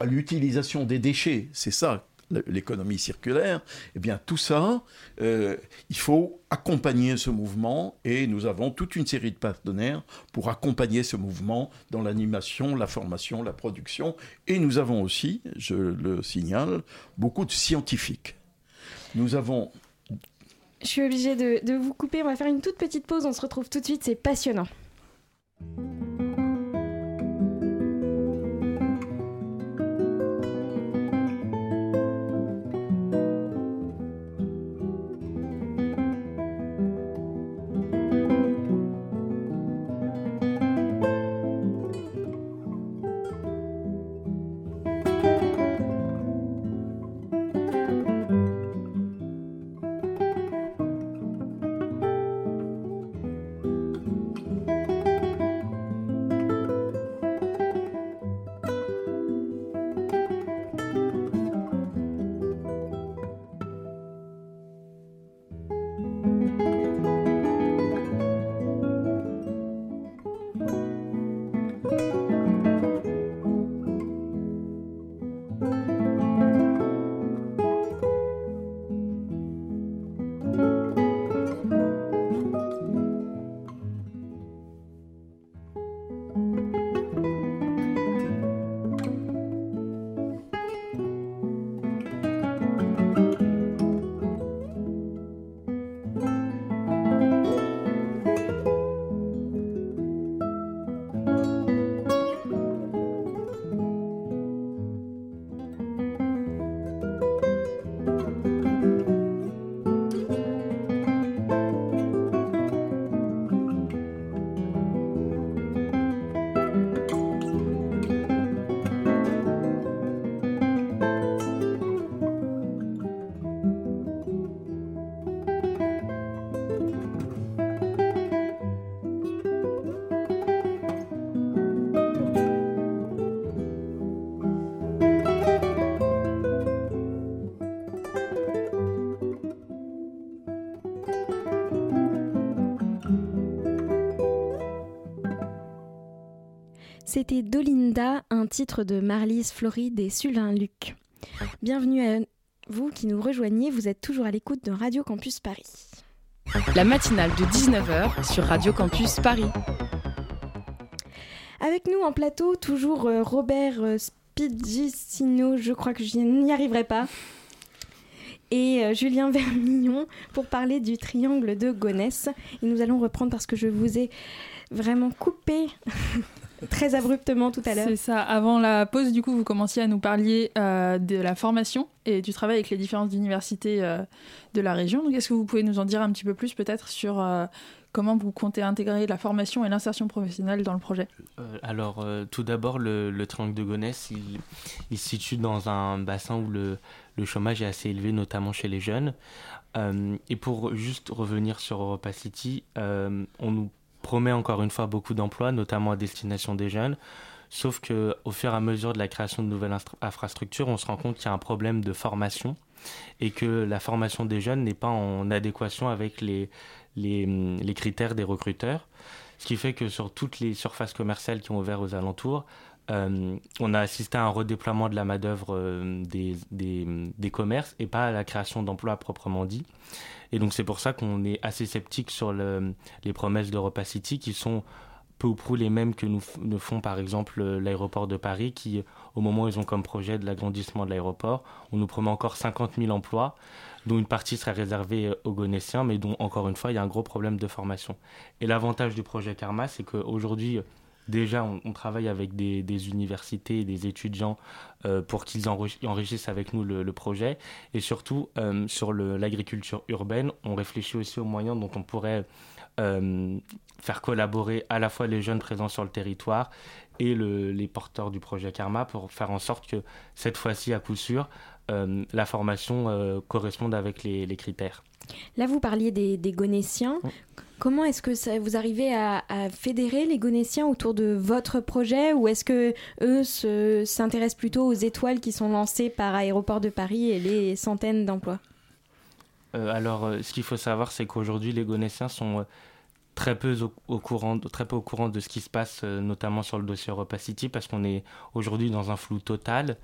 à 0.00 0.06
l'utilisation 0.06 0.84
des 0.84 0.98
déchets, 0.98 1.48
c'est 1.52 1.70
ça 1.70 2.06
l'économie 2.30 2.98
circulaire, 2.98 3.60
eh 3.94 3.98
bien 3.98 4.20
tout 4.24 4.36
ça, 4.36 4.82
euh, 5.20 5.56
il 5.90 5.96
faut 5.96 6.40
accompagner 6.50 7.16
ce 7.16 7.30
mouvement 7.30 7.98
et 8.04 8.26
nous 8.26 8.46
avons 8.46 8.70
toute 8.70 8.96
une 8.96 9.06
série 9.06 9.30
de 9.32 9.36
partenaires 9.36 10.02
pour 10.32 10.48
accompagner 10.48 11.02
ce 11.02 11.16
mouvement 11.16 11.70
dans 11.90 12.02
l'animation, 12.02 12.74
la 12.74 12.86
formation, 12.86 13.42
la 13.42 13.52
production 13.52 14.16
et 14.46 14.58
nous 14.58 14.78
avons 14.78 15.02
aussi, 15.02 15.42
je 15.56 15.74
le 15.74 16.22
signale, 16.22 16.82
beaucoup 17.18 17.44
de 17.44 17.52
scientifiques. 17.52 18.36
Nous 19.14 19.34
avons... 19.34 19.70
Je 20.82 20.86
suis 20.86 21.02
obligée 21.02 21.36
de, 21.36 21.64
de 21.64 21.74
vous 21.74 21.94
couper, 21.94 22.22
on 22.22 22.26
va 22.26 22.36
faire 22.36 22.46
une 22.46 22.60
toute 22.60 22.76
petite 22.76 23.06
pause, 23.06 23.24
on 23.24 23.32
se 23.32 23.40
retrouve 23.40 23.68
tout 23.68 23.80
de 23.80 23.84
suite, 23.84 24.04
c'est 24.04 24.14
passionnant. 24.14 24.66
C'était 147.18 147.40
Dolinda, 147.40 148.24
un 148.28 148.46
titre 148.46 148.84
de 148.84 149.00
Marlise 149.00 149.50
Floride 149.50 149.98
et 150.00 150.10
Sulin 150.10 150.52
Luc. 150.52 150.96
Bienvenue 151.62 152.06
à 152.06 152.18
vous 152.68 152.90
qui 152.90 153.06
nous 153.06 153.22
rejoignez, 153.22 153.70
vous 153.70 153.88
êtes 153.88 154.02
toujours 154.02 154.26
à 154.26 154.30
l'écoute 154.30 154.62
de 154.66 154.70
Radio 154.70 155.02
Campus 155.02 155.40
Paris. 155.40 155.64
La 156.74 156.84
matinale 156.84 157.30
de 157.30 157.44
19h 157.46 158.30
sur 158.30 158.44
Radio 158.44 158.74
Campus 158.74 159.18
Paris. 159.20 159.46
Avec 161.60 161.86
nous 161.86 162.02
en 162.02 162.12
plateau, 162.12 162.54
toujours 162.54 163.06
euh, 163.06 163.22
Robert 163.22 163.82
euh, 163.82 163.96
Spigicino, 163.96 165.56
je 165.56 165.72
crois 165.72 165.94
que 165.94 166.04
je 166.04 166.18
n'y 166.18 166.52
arriverai 166.52 166.84
pas, 166.84 167.08
et 168.50 168.84
euh, 168.84 168.92
Julien 168.92 169.30
Vermillon 169.30 170.06
pour 170.34 170.44
parler 170.44 170.80
du 170.80 170.98
triangle 170.98 171.56
de 171.56 171.70
Gonesse. 171.72 172.28
Et 172.62 172.66
nous 172.66 172.82
allons 172.82 172.98
reprendre 172.98 173.30
parce 173.30 173.46
que 173.46 173.56
je 173.56 173.68
vous 173.68 173.96
ai 173.96 174.10
vraiment 174.70 175.08
coupé 175.10 175.68
très 176.70 176.94
abruptement 176.94 177.50
tout 177.50 177.62
à 177.64 177.74
l'heure. 177.74 177.86
C'est 177.88 177.96
ça. 177.96 178.20
Avant 178.20 178.58
la 178.58 178.86
pause, 178.86 179.12
du 179.12 179.22
coup, 179.22 179.36
vous 179.36 179.44
commenciez 179.44 179.82
à 179.82 179.86
nous 179.86 179.98
parler 179.98 180.52
euh, 180.56 180.98
de 180.98 181.16
la 181.16 181.34
formation 181.34 181.88
et 182.04 182.22
du 182.22 182.32
travail 182.32 182.56
avec 182.56 182.70
les 182.70 182.76
différentes 182.76 183.12
universités 183.12 183.82
euh, 183.82 184.02
de 184.54 184.60
la 184.60 184.74
région. 184.74 185.04
Donc, 185.04 185.14
est-ce 185.14 185.28
que 185.28 185.34
vous 185.34 185.44
pouvez 185.44 185.62
nous 185.62 185.78
en 185.78 185.84
dire 185.84 186.00
un 186.00 186.10
petit 186.12 186.24
peu 186.24 186.34
plus, 186.34 186.54
peut-être, 186.54 186.88
sur 186.88 187.20
euh, 187.20 187.46
comment 187.92 188.16
vous 188.16 188.32
comptez 188.32 188.62
intégrer 188.62 189.06
la 189.06 189.18
formation 189.18 189.64
et 189.64 189.68
l'insertion 189.68 190.08
professionnelle 190.08 190.62
dans 190.62 190.72
le 190.72 190.78
projet? 190.78 191.08
Alors, 191.62 192.06
tout 192.30 192.42
d'abord, 192.42 192.78
le, 192.78 193.10
le, 193.10 193.26
triangle 193.26 193.54
de 193.54 193.62
Gonesse, 193.62 194.10
il, 194.10 194.40
il, 194.90 194.98
se 194.98 195.10
situe 195.10 195.36
dans 195.36 195.68
un 195.68 195.98
bassin 195.98 196.36
où 196.36 196.48
le, 196.48 196.78
le, 197.16 197.24
chômage 197.24 197.62
est 197.62 197.66
assez 197.66 197.90
élevé, 197.90 198.12
notamment 198.12 198.52
chez 198.52 198.68
les 198.68 198.80
jeunes. 198.80 199.14
et 200.28 200.36
pour 200.36 200.74
juste 200.74 201.08
revenir 201.10 201.60
sur 201.60 201.80
Europa 201.80 202.12
City, 202.12 202.64
on 202.76 203.50
nous 203.50 203.70
promet 204.06 204.30
encore 204.30 204.62
une 204.62 204.70
fois 204.70 204.86
beaucoup 204.86 205.14
d'emplois, 205.14 205.50
notamment 205.50 205.90
à 205.90 205.96
destination 205.96 206.54
des 206.54 206.70
jeunes. 206.70 206.96
Sauf 207.50 207.80
que 207.80 208.14
au 208.24 208.30
fur 208.30 208.52
et 208.52 208.56
à 208.56 208.60
mesure 208.60 208.92
de 208.92 208.98
la 208.98 209.08
création 209.08 209.42
de 209.42 209.48
nouvelles 209.48 209.76
infrastructures, 210.00 210.68
on 210.68 210.76
se 210.76 210.86
rend 210.86 210.96
compte 210.96 211.16
qu'il 211.16 211.26
y 211.26 211.28
a 211.28 211.32
un 211.32 211.38
problème 211.38 211.82
de 211.82 211.92
formation 211.92 212.56
et 213.20 213.32
que 213.32 213.64
la 213.64 213.80
formation 213.80 214.24
des 214.24 214.40
jeunes 214.40 214.62
n'est 214.62 214.74
pas 214.74 214.88
en 214.88 215.28
adéquation 215.32 215.88
avec 215.88 216.20
les, 216.20 216.50
les, 216.94 217.26
les, 217.26 217.74
critères 217.74 218.14
des 218.14 218.22
recruteurs. 218.22 218.86
Ce 219.38 219.46
qui 219.46 219.56
fait 219.56 219.72
que 219.72 219.88
sur 219.88 220.12
toutes 220.12 220.38
les 220.38 220.54
surfaces 220.54 220.92
commerciales 220.92 221.40
qui 221.40 221.50
ont 221.50 221.58
ouvert 221.58 221.80
aux 221.80 221.94
alentours, 221.96 222.44
euh, 222.90 223.36
on 223.60 223.74
a 223.74 223.80
assisté 223.80 224.16
à 224.16 224.24
un 224.24 224.28
redéploiement 224.28 224.88
de 224.88 224.94
la 224.94 225.04
main-d'œuvre 225.04 225.56
euh, 225.56 226.02
des, 226.04 226.36
des, 226.50 227.30
commerces 227.30 227.74
et 227.78 227.86
pas 227.86 228.06
à 228.06 228.12
la 228.12 228.24
création 228.24 228.62
d'emplois 228.62 228.96
proprement 228.96 229.44
dit. 229.44 229.64
Et 230.32 230.38
donc 230.38 230.52
c'est 230.52 230.64
pour 230.64 230.78
ça 230.78 230.92
qu'on 230.92 231.24
est 231.24 231.38
assez 231.42 231.66
sceptique 231.66 232.10
sur 232.10 232.32
le, 232.32 232.74
les 233.04 233.12
promesses 233.12 233.50
d'Europa 233.50 233.84
City 233.84 234.18
qui 234.18 234.32
sont 234.32 234.62
peu 235.18 235.26
ou 235.26 235.34
prou 235.34 235.54
les 235.56 235.70
mêmes 235.70 235.94
que 235.94 236.06
nous, 236.06 236.20
font 236.58 236.80
par 236.80 236.98
exemple 236.98 237.42
l'aéroport 237.42 238.06
de 238.06 238.16
Paris 238.16 238.52
qui, 238.52 238.84
au 239.14 239.20
moment 239.20 239.44
où 239.44 239.48
ils 239.48 239.58
ont 239.58 239.64
comme 239.64 239.82
projet 239.82 240.18
de 240.18 240.26
l'agrandissement 240.26 240.84
de 240.84 240.90
l'aéroport, 240.90 241.42
on 241.72 241.78
nous 241.78 241.86
promet 241.86 242.10
encore 242.10 242.36
50 242.36 242.72
000 242.76 242.90
emplois 242.90 243.34
dont 243.86 243.98
une 243.98 244.06
partie 244.06 244.36
serait 244.36 244.52
réservée 244.52 245.14
aux 245.24 245.32
Gonéciens, 245.32 245.84
mais 245.84 245.96
dont, 245.96 246.16
encore 246.18 246.48
une 246.48 246.56
fois, 246.56 246.72
il 246.72 246.74
y 246.74 246.78
a 246.78 246.82
un 246.82 246.88
gros 246.88 247.04
problème 247.04 247.38
de 247.38 247.46
formation. 247.46 247.96
Et 248.40 248.46
l'avantage 248.46 248.94
du 248.94 249.04
projet 249.04 249.34
Karma, 249.36 249.68
c'est 249.68 249.84
qu'aujourd'hui, 249.84 250.60
Déjà, 251.08 251.44
on, 251.44 251.72
travaille 251.72 252.08
avec 252.08 252.34
des, 252.34 252.88
universités 252.88 253.64
des 253.64 253.86
étudiants 253.86 254.36
euh, 254.84 255.02
pour 255.02 255.24
qu'ils 255.24 255.48
enrichissent 255.48 256.28
avec 256.28 256.52
nous 256.52 256.64
le, 256.64 256.92
projet. 256.92 257.38
Et 257.74 257.80
surtout, 257.80 258.28
euh, 258.38 258.66
sur 258.66 258.92
l'agriculture 258.92 259.82
urbaine, 259.88 260.32
on 260.44 260.54
réfléchit 260.54 260.96
aussi 260.96 261.20
aux 261.20 261.24
moyens 261.24 261.58
dont 261.58 261.70
on 261.76 261.82
pourrait 261.82 262.24
euh, 262.80 263.38
faire 263.80 264.00
collaborer 264.00 264.64
à 264.68 264.78
la 264.78 264.88
fois 264.88 265.06
les 265.06 265.22
jeunes 265.22 265.38
présents 265.38 265.68
sur 265.68 265.84
le 265.84 265.90
territoire 265.90 266.50
et 266.98 267.14
le, 267.14 267.52
les 267.52 267.68
porteurs 267.68 268.10
du 268.10 268.20
projet 268.20 268.52
Karma 268.52 268.84
pour 268.84 269.12
faire 269.12 269.30
en 269.30 269.38
sorte 269.38 269.66
que 269.66 269.82
cette 270.14 270.36
fois-ci, 270.36 270.72
à 270.72 270.80
coup 270.80 270.96
sûr, 270.96 271.28
euh, 271.70 272.04
la 272.12 272.26
formation 272.26 272.88
euh, 272.88 273.20
corresponde 273.26 273.74
avec 273.74 274.02
les, 274.02 274.26
les, 274.26 274.36
critères. 274.36 274.84
Là, 275.36 275.46
vous 275.46 275.60
parliez 275.60 275.90
des, 275.90 276.16
des 276.16 276.32
Gonéciens. 276.32 276.98
Oui. 277.02 277.10
Comment 277.58 277.84
est-ce 277.84 278.02
que 278.02 278.14
ça, 278.14 278.38
vous 278.38 278.56
arrivez 278.56 278.94
à, 278.94 279.24
à, 279.28 279.48
fédérer 279.48 280.04
les 280.04 280.18
Gonéciens 280.18 280.66
autour 280.66 280.92
de 280.92 281.16
votre 281.18 281.60
projet 281.60 282.12
ou 282.12 282.28
est-ce 282.28 282.44
que 282.44 282.74
eux 283.00 283.24
s'intéressent 283.84 284.36
plutôt 284.36 284.66
aux 284.66 284.74
étoiles 284.74 285.20
qui 285.20 285.32
sont 285.32 285.48
lancées 285.48 285.88
par 285.88 286.14
Aéroport 286.14 286.60
de 286.60 286.68
Paris 286.68 287.10
et 287.10 287.18
les 287.18 287.56
centaines 287.56 288.04
d'emplois? 288.04 288.40
Euh, 289.54 289.72
Alors, 289.72 290.04
euh, 290.04 290.22
ce 290.22 290.32
qu'il 290.32 290.42
faut 290.42 290.56
savoir, 290.56 290.92
c'est 290.92 291.06
qu'aujourd'hui, 291.06 291.52
les 291.52 291.64
Gonéciens 291.64 292.08
sont 292.08 292.44
très 293.14 293.38
peu 293.38 293.56
au, 293.62 293.72
au, 293.88 293.98
courant, 293.98 294.38
très 294.38 294.66
peu 294.66 294.76
au 294.76 294.82
courant 294.82 295.08
de 295.08 295.20
ce 295.20 295.28
qui 295.28 295.40
se 295.40 295.48
passe, 295.48 295.80
euh, 295.82 296.00
notamment 296.00 296.42
sur 296.42 296.58
le 296.58 296.64
dossier 296.64 296.90
Europa 296.90 297.18
City, 297.18 297.48
parce 297.48 297.66
qu'on 297.66 297.84
est 297.84 298.04
aujourd'hui 298.34 298.70
dans 298.70 298.90
un 298.90 298.96
flou 298.96 299.18
total. 299.18 299.76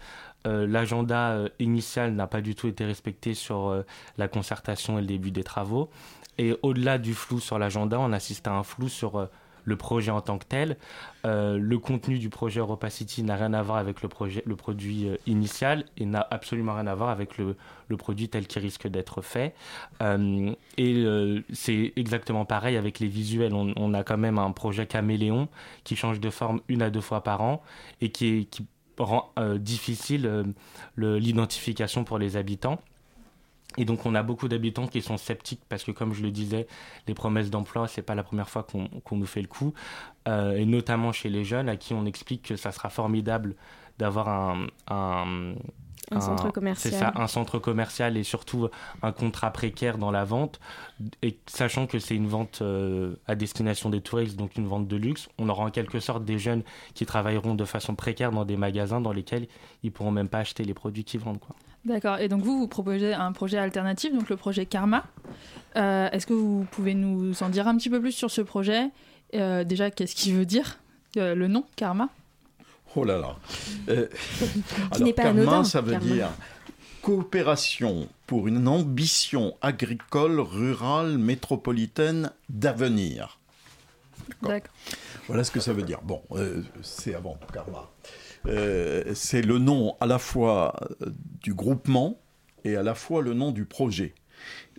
Euh, 0.47 0.67
L'agenda 0.67 1.33
euh, 1.33 1.49
initial 1.59 2.15
n'a 2.15 2.27
pas 2.27 2.41
du 2.41 2.55
tout 2.55 2.69
été 2.69 2.85
respecté 2.85 3.35
sur 3.35 3.69
euh, 3.69 3.83
la 4.19 4.29
concertation 4.29 4.99
et 4.99 5.01
le 5.01 5.07
début 5.07 5.31
des 5.31 5.45
travaux. 5.45 5.91
Et 6.39 6.57
au-delà 6.63 6.99
du 6.99 7.15
flou 7.15 7.41
sur 7.41 7.59
l'agenda, 7.59 7.99
on 8.01 8.13
assiste 8.13 8.47
à 8.49 8.53
un 8.53 8.63
flou 8.63 8.89
sur 8.89 9.29
le 9.65 9.77
projet 9.77 10.11
en 10.11 10.23
tant 10.23 10.39
que 10.39 10.47
tel. 10.47 10.79
Le 11.25 11.77
contenu 11.77 12.19
du 12.19 12.31
projet 12.31 12.61
Europa 12.61 12.89
City 12.89 13.23
n'a 13.23 13.37
rien 13.37 13.53
à 13.53 13.61
voir 13.61 13.77
avec 13.77 14.01
le, 14.01 14.09
projet, 14.09 14.43
le 14.47 14.57
produit 14.57 15.09
initial 15.27 15.85
et 15.99 16.07
n'a 16.07 16.27
absolument 16.31 16.75
rien 16.75 16.87
à 16.87 16.95
voir 16.95 17.11
avec 17.11 17.37
le, 17.37 17.55
produit 17.99 18.31
tel 18.31 18.47
qu'il 18.47 18.63
risque 18.63 18.89
d'être 18.89 19.21
fait. 19.21 19.55
Et 20.79 21.05
c'est 21.53 21.93
exactement 21.97 22.47
pareil 22.47 22.79
avec 22.79 22.99
les 22.99 23.09
visuels. 23.09 23.53
On, 23.53 23.93
a 23.93 24.03
quand 24.03 24.19
même 24.19 24.39
un 24.39 24.53
projet 24.53 24.87
caméléon 24.87 25.49
qui 25.85 25.97
change 25.97 26.19
de 26.19 26.31
forme 26.31 26.63
une 26.69 26.81
à 26.81 26.89
deux 26.89 27.03
fois 27.03 27.23
par 27.23 27.43
an 27.43 27.63
et 28.01 28.11
qui 28.11 28.49
rend 29.05 29.33
euh, 29.39 29.59
difficile 29.59 30.55
l'identification 30.97 32.05
pour 32.05 32.19
les 32.19 32.37
habitants. 32.37 32.79
Et 33.79 33.85
donc 33.85 34.05
on 34.05 34.15
a 34.15 34.23
beaucoup 34.23 34.49
d'habitants 34.49 34.87
qui 34.87 35.01
sont 35.01 35.17
sceptiques 35.17 35.63
parce 35.69 35.85
que 35.85 35.93
comme 35.93 36.13
je 36.13 36.23
le 36.23 36.31
disais, 36.31 36.67
les 37.07 37.15
promesses 37.15 37.51
d'emploi, 37.51 37.89
c'est 37.89 38.03
pas 38.03 38.15
la 38.15 38.23
première 38.23 38.49
fois 38.49 38.65
qu'on 38.65 38.89
qu 38.89 39.15
nous 39.15 39.27
fait 39.27 39.41
le 39.41 39.49
coup, 39.49 39.73
euh, 40.29 40.57
et 40.57 40.67
notamment 40.67 41.13
chez 41.13 41.31
les 41.31 41.45
jeunes 41.45 41.69
à 41.69 41.77
qui 41.77 41.95
on 41.95 42.05
explique 42.05 42.43
que 42.43 42.57
ça 42.57 42.71
sera 42.73 42.91
formidable 42.91 43.55
d'avoir 43.99 44.29
un, 44.89 45.55
un, 46.11 46.17
un, 46.17 46.21
centre 46.21 46.51
commercial. 46.51 46.93
C'est 46.93 46.99
ça, 46.99 47.13
un 47.15 47.27
centre 47.27 47.59
commercial 47.59 48.17
et 48.17 48.23
surtout 48.23 48.69
un 49.03 49.13
contrat 49.13 49.51
précaire 49.51 49.99
dans 49.99 50.11
la 50.11 50.25
vente. 50.25 50.61
Et 51.23 51.39
sachant 51.47 51.87
que 51.87 51.99
c'est 51.99 52.15
une 52.15 52.29
vente 52.29 52.61
euh, 52.63 53.17
à 53.27 53.35
destination 53.35 53.91
des 53.91 54.01
touristes, 54.01 54.37
donc 54.37 54.57
une 54.57 54.67
vente 54.67 54.89
de 54.89 54.97
luxe, 54.97 55.29
on 55.39 55.49
aura 55.49 55.65
en 55.65 55.71
quelque 55.71 56.01
sorte 56.01 56.25
des 56.25 56.39
jeunes 56.39 56.63
qui 56.95 57.07
travailleront 57.07 57.55
de 57.55 57.65
façon 57.65 57.95
précaire 57.95 58.33
dans 58.33 58.45
des 58.45 58.57
magasins 58.57 59.01
dans 59.01 59.13
lesquels 59.13 59.47
ils 59.83 59.93
pourront 59.93 60.11
même 60.11 60.29
pas 60.29 60.39
acheter 60.39 60.65
les 60.65 60.75
produits 60.75 61.05
qu'ils 61.05 61.21
vendent. 61.21 61.41
Quoi. 61.41 61.57
D'accord. 61.85 62.19
Et 62.19 62.29
donc 62.29 62.43
vous, 62.43 62.59
vous 62.59 62.69
proposez 62.69 63.13
un 63.13 63.33
projet 63.33 63.59
alternatif, 63.59 64.13
donc 64.15 64.29
le 64.29 64.37
projet 64.37 64.67
Karma. 64.67 65.05
Euh, 65.77 66.09
Est-ce 66.11 66.27
que 66.27 66.35
vous 66.35 66.67
pouvez 66.71 66.95
nous 66.95 67.43
en 67.43 67.49
dire 67.49 67.67
un 67.67 67.77
petit 67.77 67.91
peu 67.91 68.01
plus 68.01 68.13
sur 68.13 68.31
ce 68.31 68.41
projet? 68.41 68.91
Euh, 69.35 69.65
Déjà, 69.65 69.91
qu'est-ce 69.91 70.15
qu'il 70.15 70.35
veut 70.35 70.47
dire 70.47 70.79
euh, 71.17 71.35
le 71.35 71.49
nom 71.49 71.65
Karma? 71.77 72.09
Oh 72.95 73.05
là 73.05 73.19
là. 73.19 73.37
Euh, 73.89 74.09
alors, 74.93 75.15
pas 75.15 75.23
anodin, 75.23 75.65
ça 75.65 75.81
veut 75.81 75.93
Karma. 75.93 76.13
dire 76.15 76.29
coopération 77.01 78.09
pour 78.27 78.47
une 78.47 78.69
ambition 78.69 79.57
agricole, 79.61 80.39
rurale, 80.39 81.19
métropolitaine 81.19 82.31
d'avenir. 82.49 83.41
D'accord. 84.41 84.73
Voilà 85.27 85.43
ce 85.43 85.51
que 85.51 85.61
ça 85.61 85.73
veut 85.73 85.83
dire. 85.83 86.01
Bon, 86.03 86.23
euh, 86.33 86.63
c'est 86.83 87.15
avant 87.15 87.39
Karma. 87.53 87.91
Euh, 88.47 89.13
c'est 89.15 89.43
le 89.43 89.59
nom 89.59 89.97
à 90.01 90.07
la 90.07 90.19
fois 90.19 90.75
du 91.41 91.55
groupement 91.55 92.21
et 92.65 92.77
à 92.77 92.83
la 92.83 92.95
fois 92.95 93.23
le 93.23 93.35
nom 93.35 93.51
du 93.51 93.65
projet. 93.65 94.15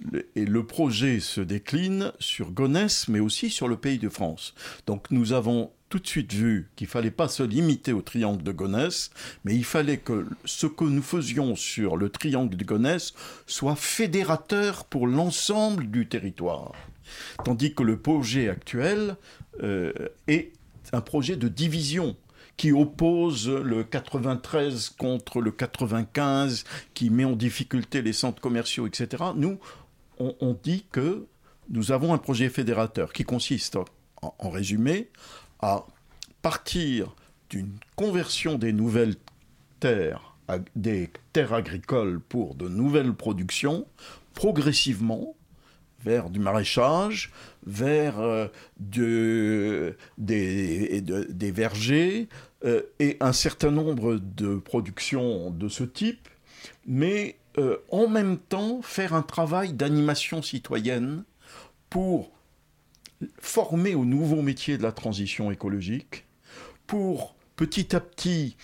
Le, 0.01 0.29
et 0.35 0.45
le 0.45 0.65
projet 0.65 1.19
se 1.19 1.41
décline 1.41 2.11
sur 2.19 2.51
Gonesse, 2.51 3.07
mais 3.07 3.19
aussi 3.19 3.49
sur 3.49 3.67
le 3.67 3.77
pays 3.77 3.99
de 3.99 4.09
France. 4.09 4.53
Donc 4.87 5.11
nous 5.11 5.33
avons 5.33 5.71
tout 5.93 5.99
de 5.99 6.07
suite 6.07 6.33
vu 6.33 6.71
qu'il 6.75 6.87
fallait 6.87 7.11
pas 7.11 7.27
se 7.27 7.43
limiter 7.43 7.93
au 7.93 8.01
triangle 8.01 8.41
de 8.41 8.51
Gonesse, 8.51 9.11
mais 9.43 9.53
il 9.53 9.63
fallait 9.63 9.99
que 9.99 10.25
ce 10.43 10.65
que 10.65 10.85
nous 10.85 11.03
faisions 11.03 11.55
sur 11.55 11.97
le 11.97 12.09
triangle 12.09 12.55
de 12.55 12.63
Gonesse 12.63 13.13
soit 13.45 13.75
fédérateur 13.75 14.85
pour 14.85 15.05
l'ensemble 15.05 15.91
du 15.91 16.07
territoire. 16.07 16.71
Tandis 17.45 17.75
que 17.75 17.83
le 17.83 17.99
projet 17.99 18.49
actuel 18.49 19.17
euh, 19.61 19.93
est 20.27 20.53
un 20.93 21.01
projet 21.01 21.35
de 21.35 21.47
division 21.47 22.15
qui 22.57 22.71
oppose 22.71 23.47
le 23.47 23.83
93 23.83 24.95
contre 24.97 25.41
le 25.41 25.51
95, 25.51 26.63
qui 26.95 27.11
met 27.11 27.25
en 27.25 27.35
difficulté 27.35 28.01
les 28.01 28.13
centres 28.13 28.41
commerciaux, 28.41 28.87
etc. 28.87 29.25
Nous, 29.35 29.59
on, 30.17 30.57
dit 30.63 30.87
que 30.91 31.27
nous 31.69 31.91
avons 31.91 32.15
un 32.15 32.17
projet 32.17 32.49
fédérateur 32.49 33.13
qui 33.13 33.25
consiste, 33.25 33.77
en 34.21 34.49
résumé, 34.49 35.09
à 35.63 35.85
partir 36.41 37.15
d'une 37.49 37.71
conversion 37.95 38.57
des 38.57 38.73
nouvelles 38.73 39.15
terres, 39.79 40.35
des 40.75 41.09
terres 41.31 41.53
agricoles 41.53 42.19
pour 42.19 42.55
de 42.55 42.67
nouvelles 42.67 43.13
productions, 43.13 43.87
progressivement 44.33 45.35
vers 46.03 46.29
du 46.29 46.39
maraîchage, 46.39 47.31
vers 47.65 48.19
euh, 48.19 48.47
de, 48.77 49.95
des, 50.17 50.99
de, 50.99 51.23
des, 51.29 51.51
vergers 51.51 52.27
euh, 52.65 52.81
et 52.99 53.15
un 53.21 53.31
certain 53.31 53.71
nombre 53.71 54.15
de 54.17 54.57
productions 54.57 55.49
de 55.49 55.69
ce 55.69 55.85
type, 55.85 56.27
mais 56.85 57.37
euh, 57.57 57.77
en 57.89 58.09
même 58.09 58.37
temps 58.37 58.81
faire 58.81 59.13
un 59.13 59.21
travail 59.21 59.71
d'animation 59.71 60.41
citoyenne 60.41 61.23
pour 61.89 62.32
former 63.39 63.95
au 63.95 64.05
nouveau 64.05 64.41
métier 64.41 64.77
de 64.77 64.83
la 64.83 64.91
transition 64.91 65.51
écologique, 65.51 66.25
pour 66.87 67.35
petit 67.55 67.95
à 67.95 67.99
petit 67.99 68.55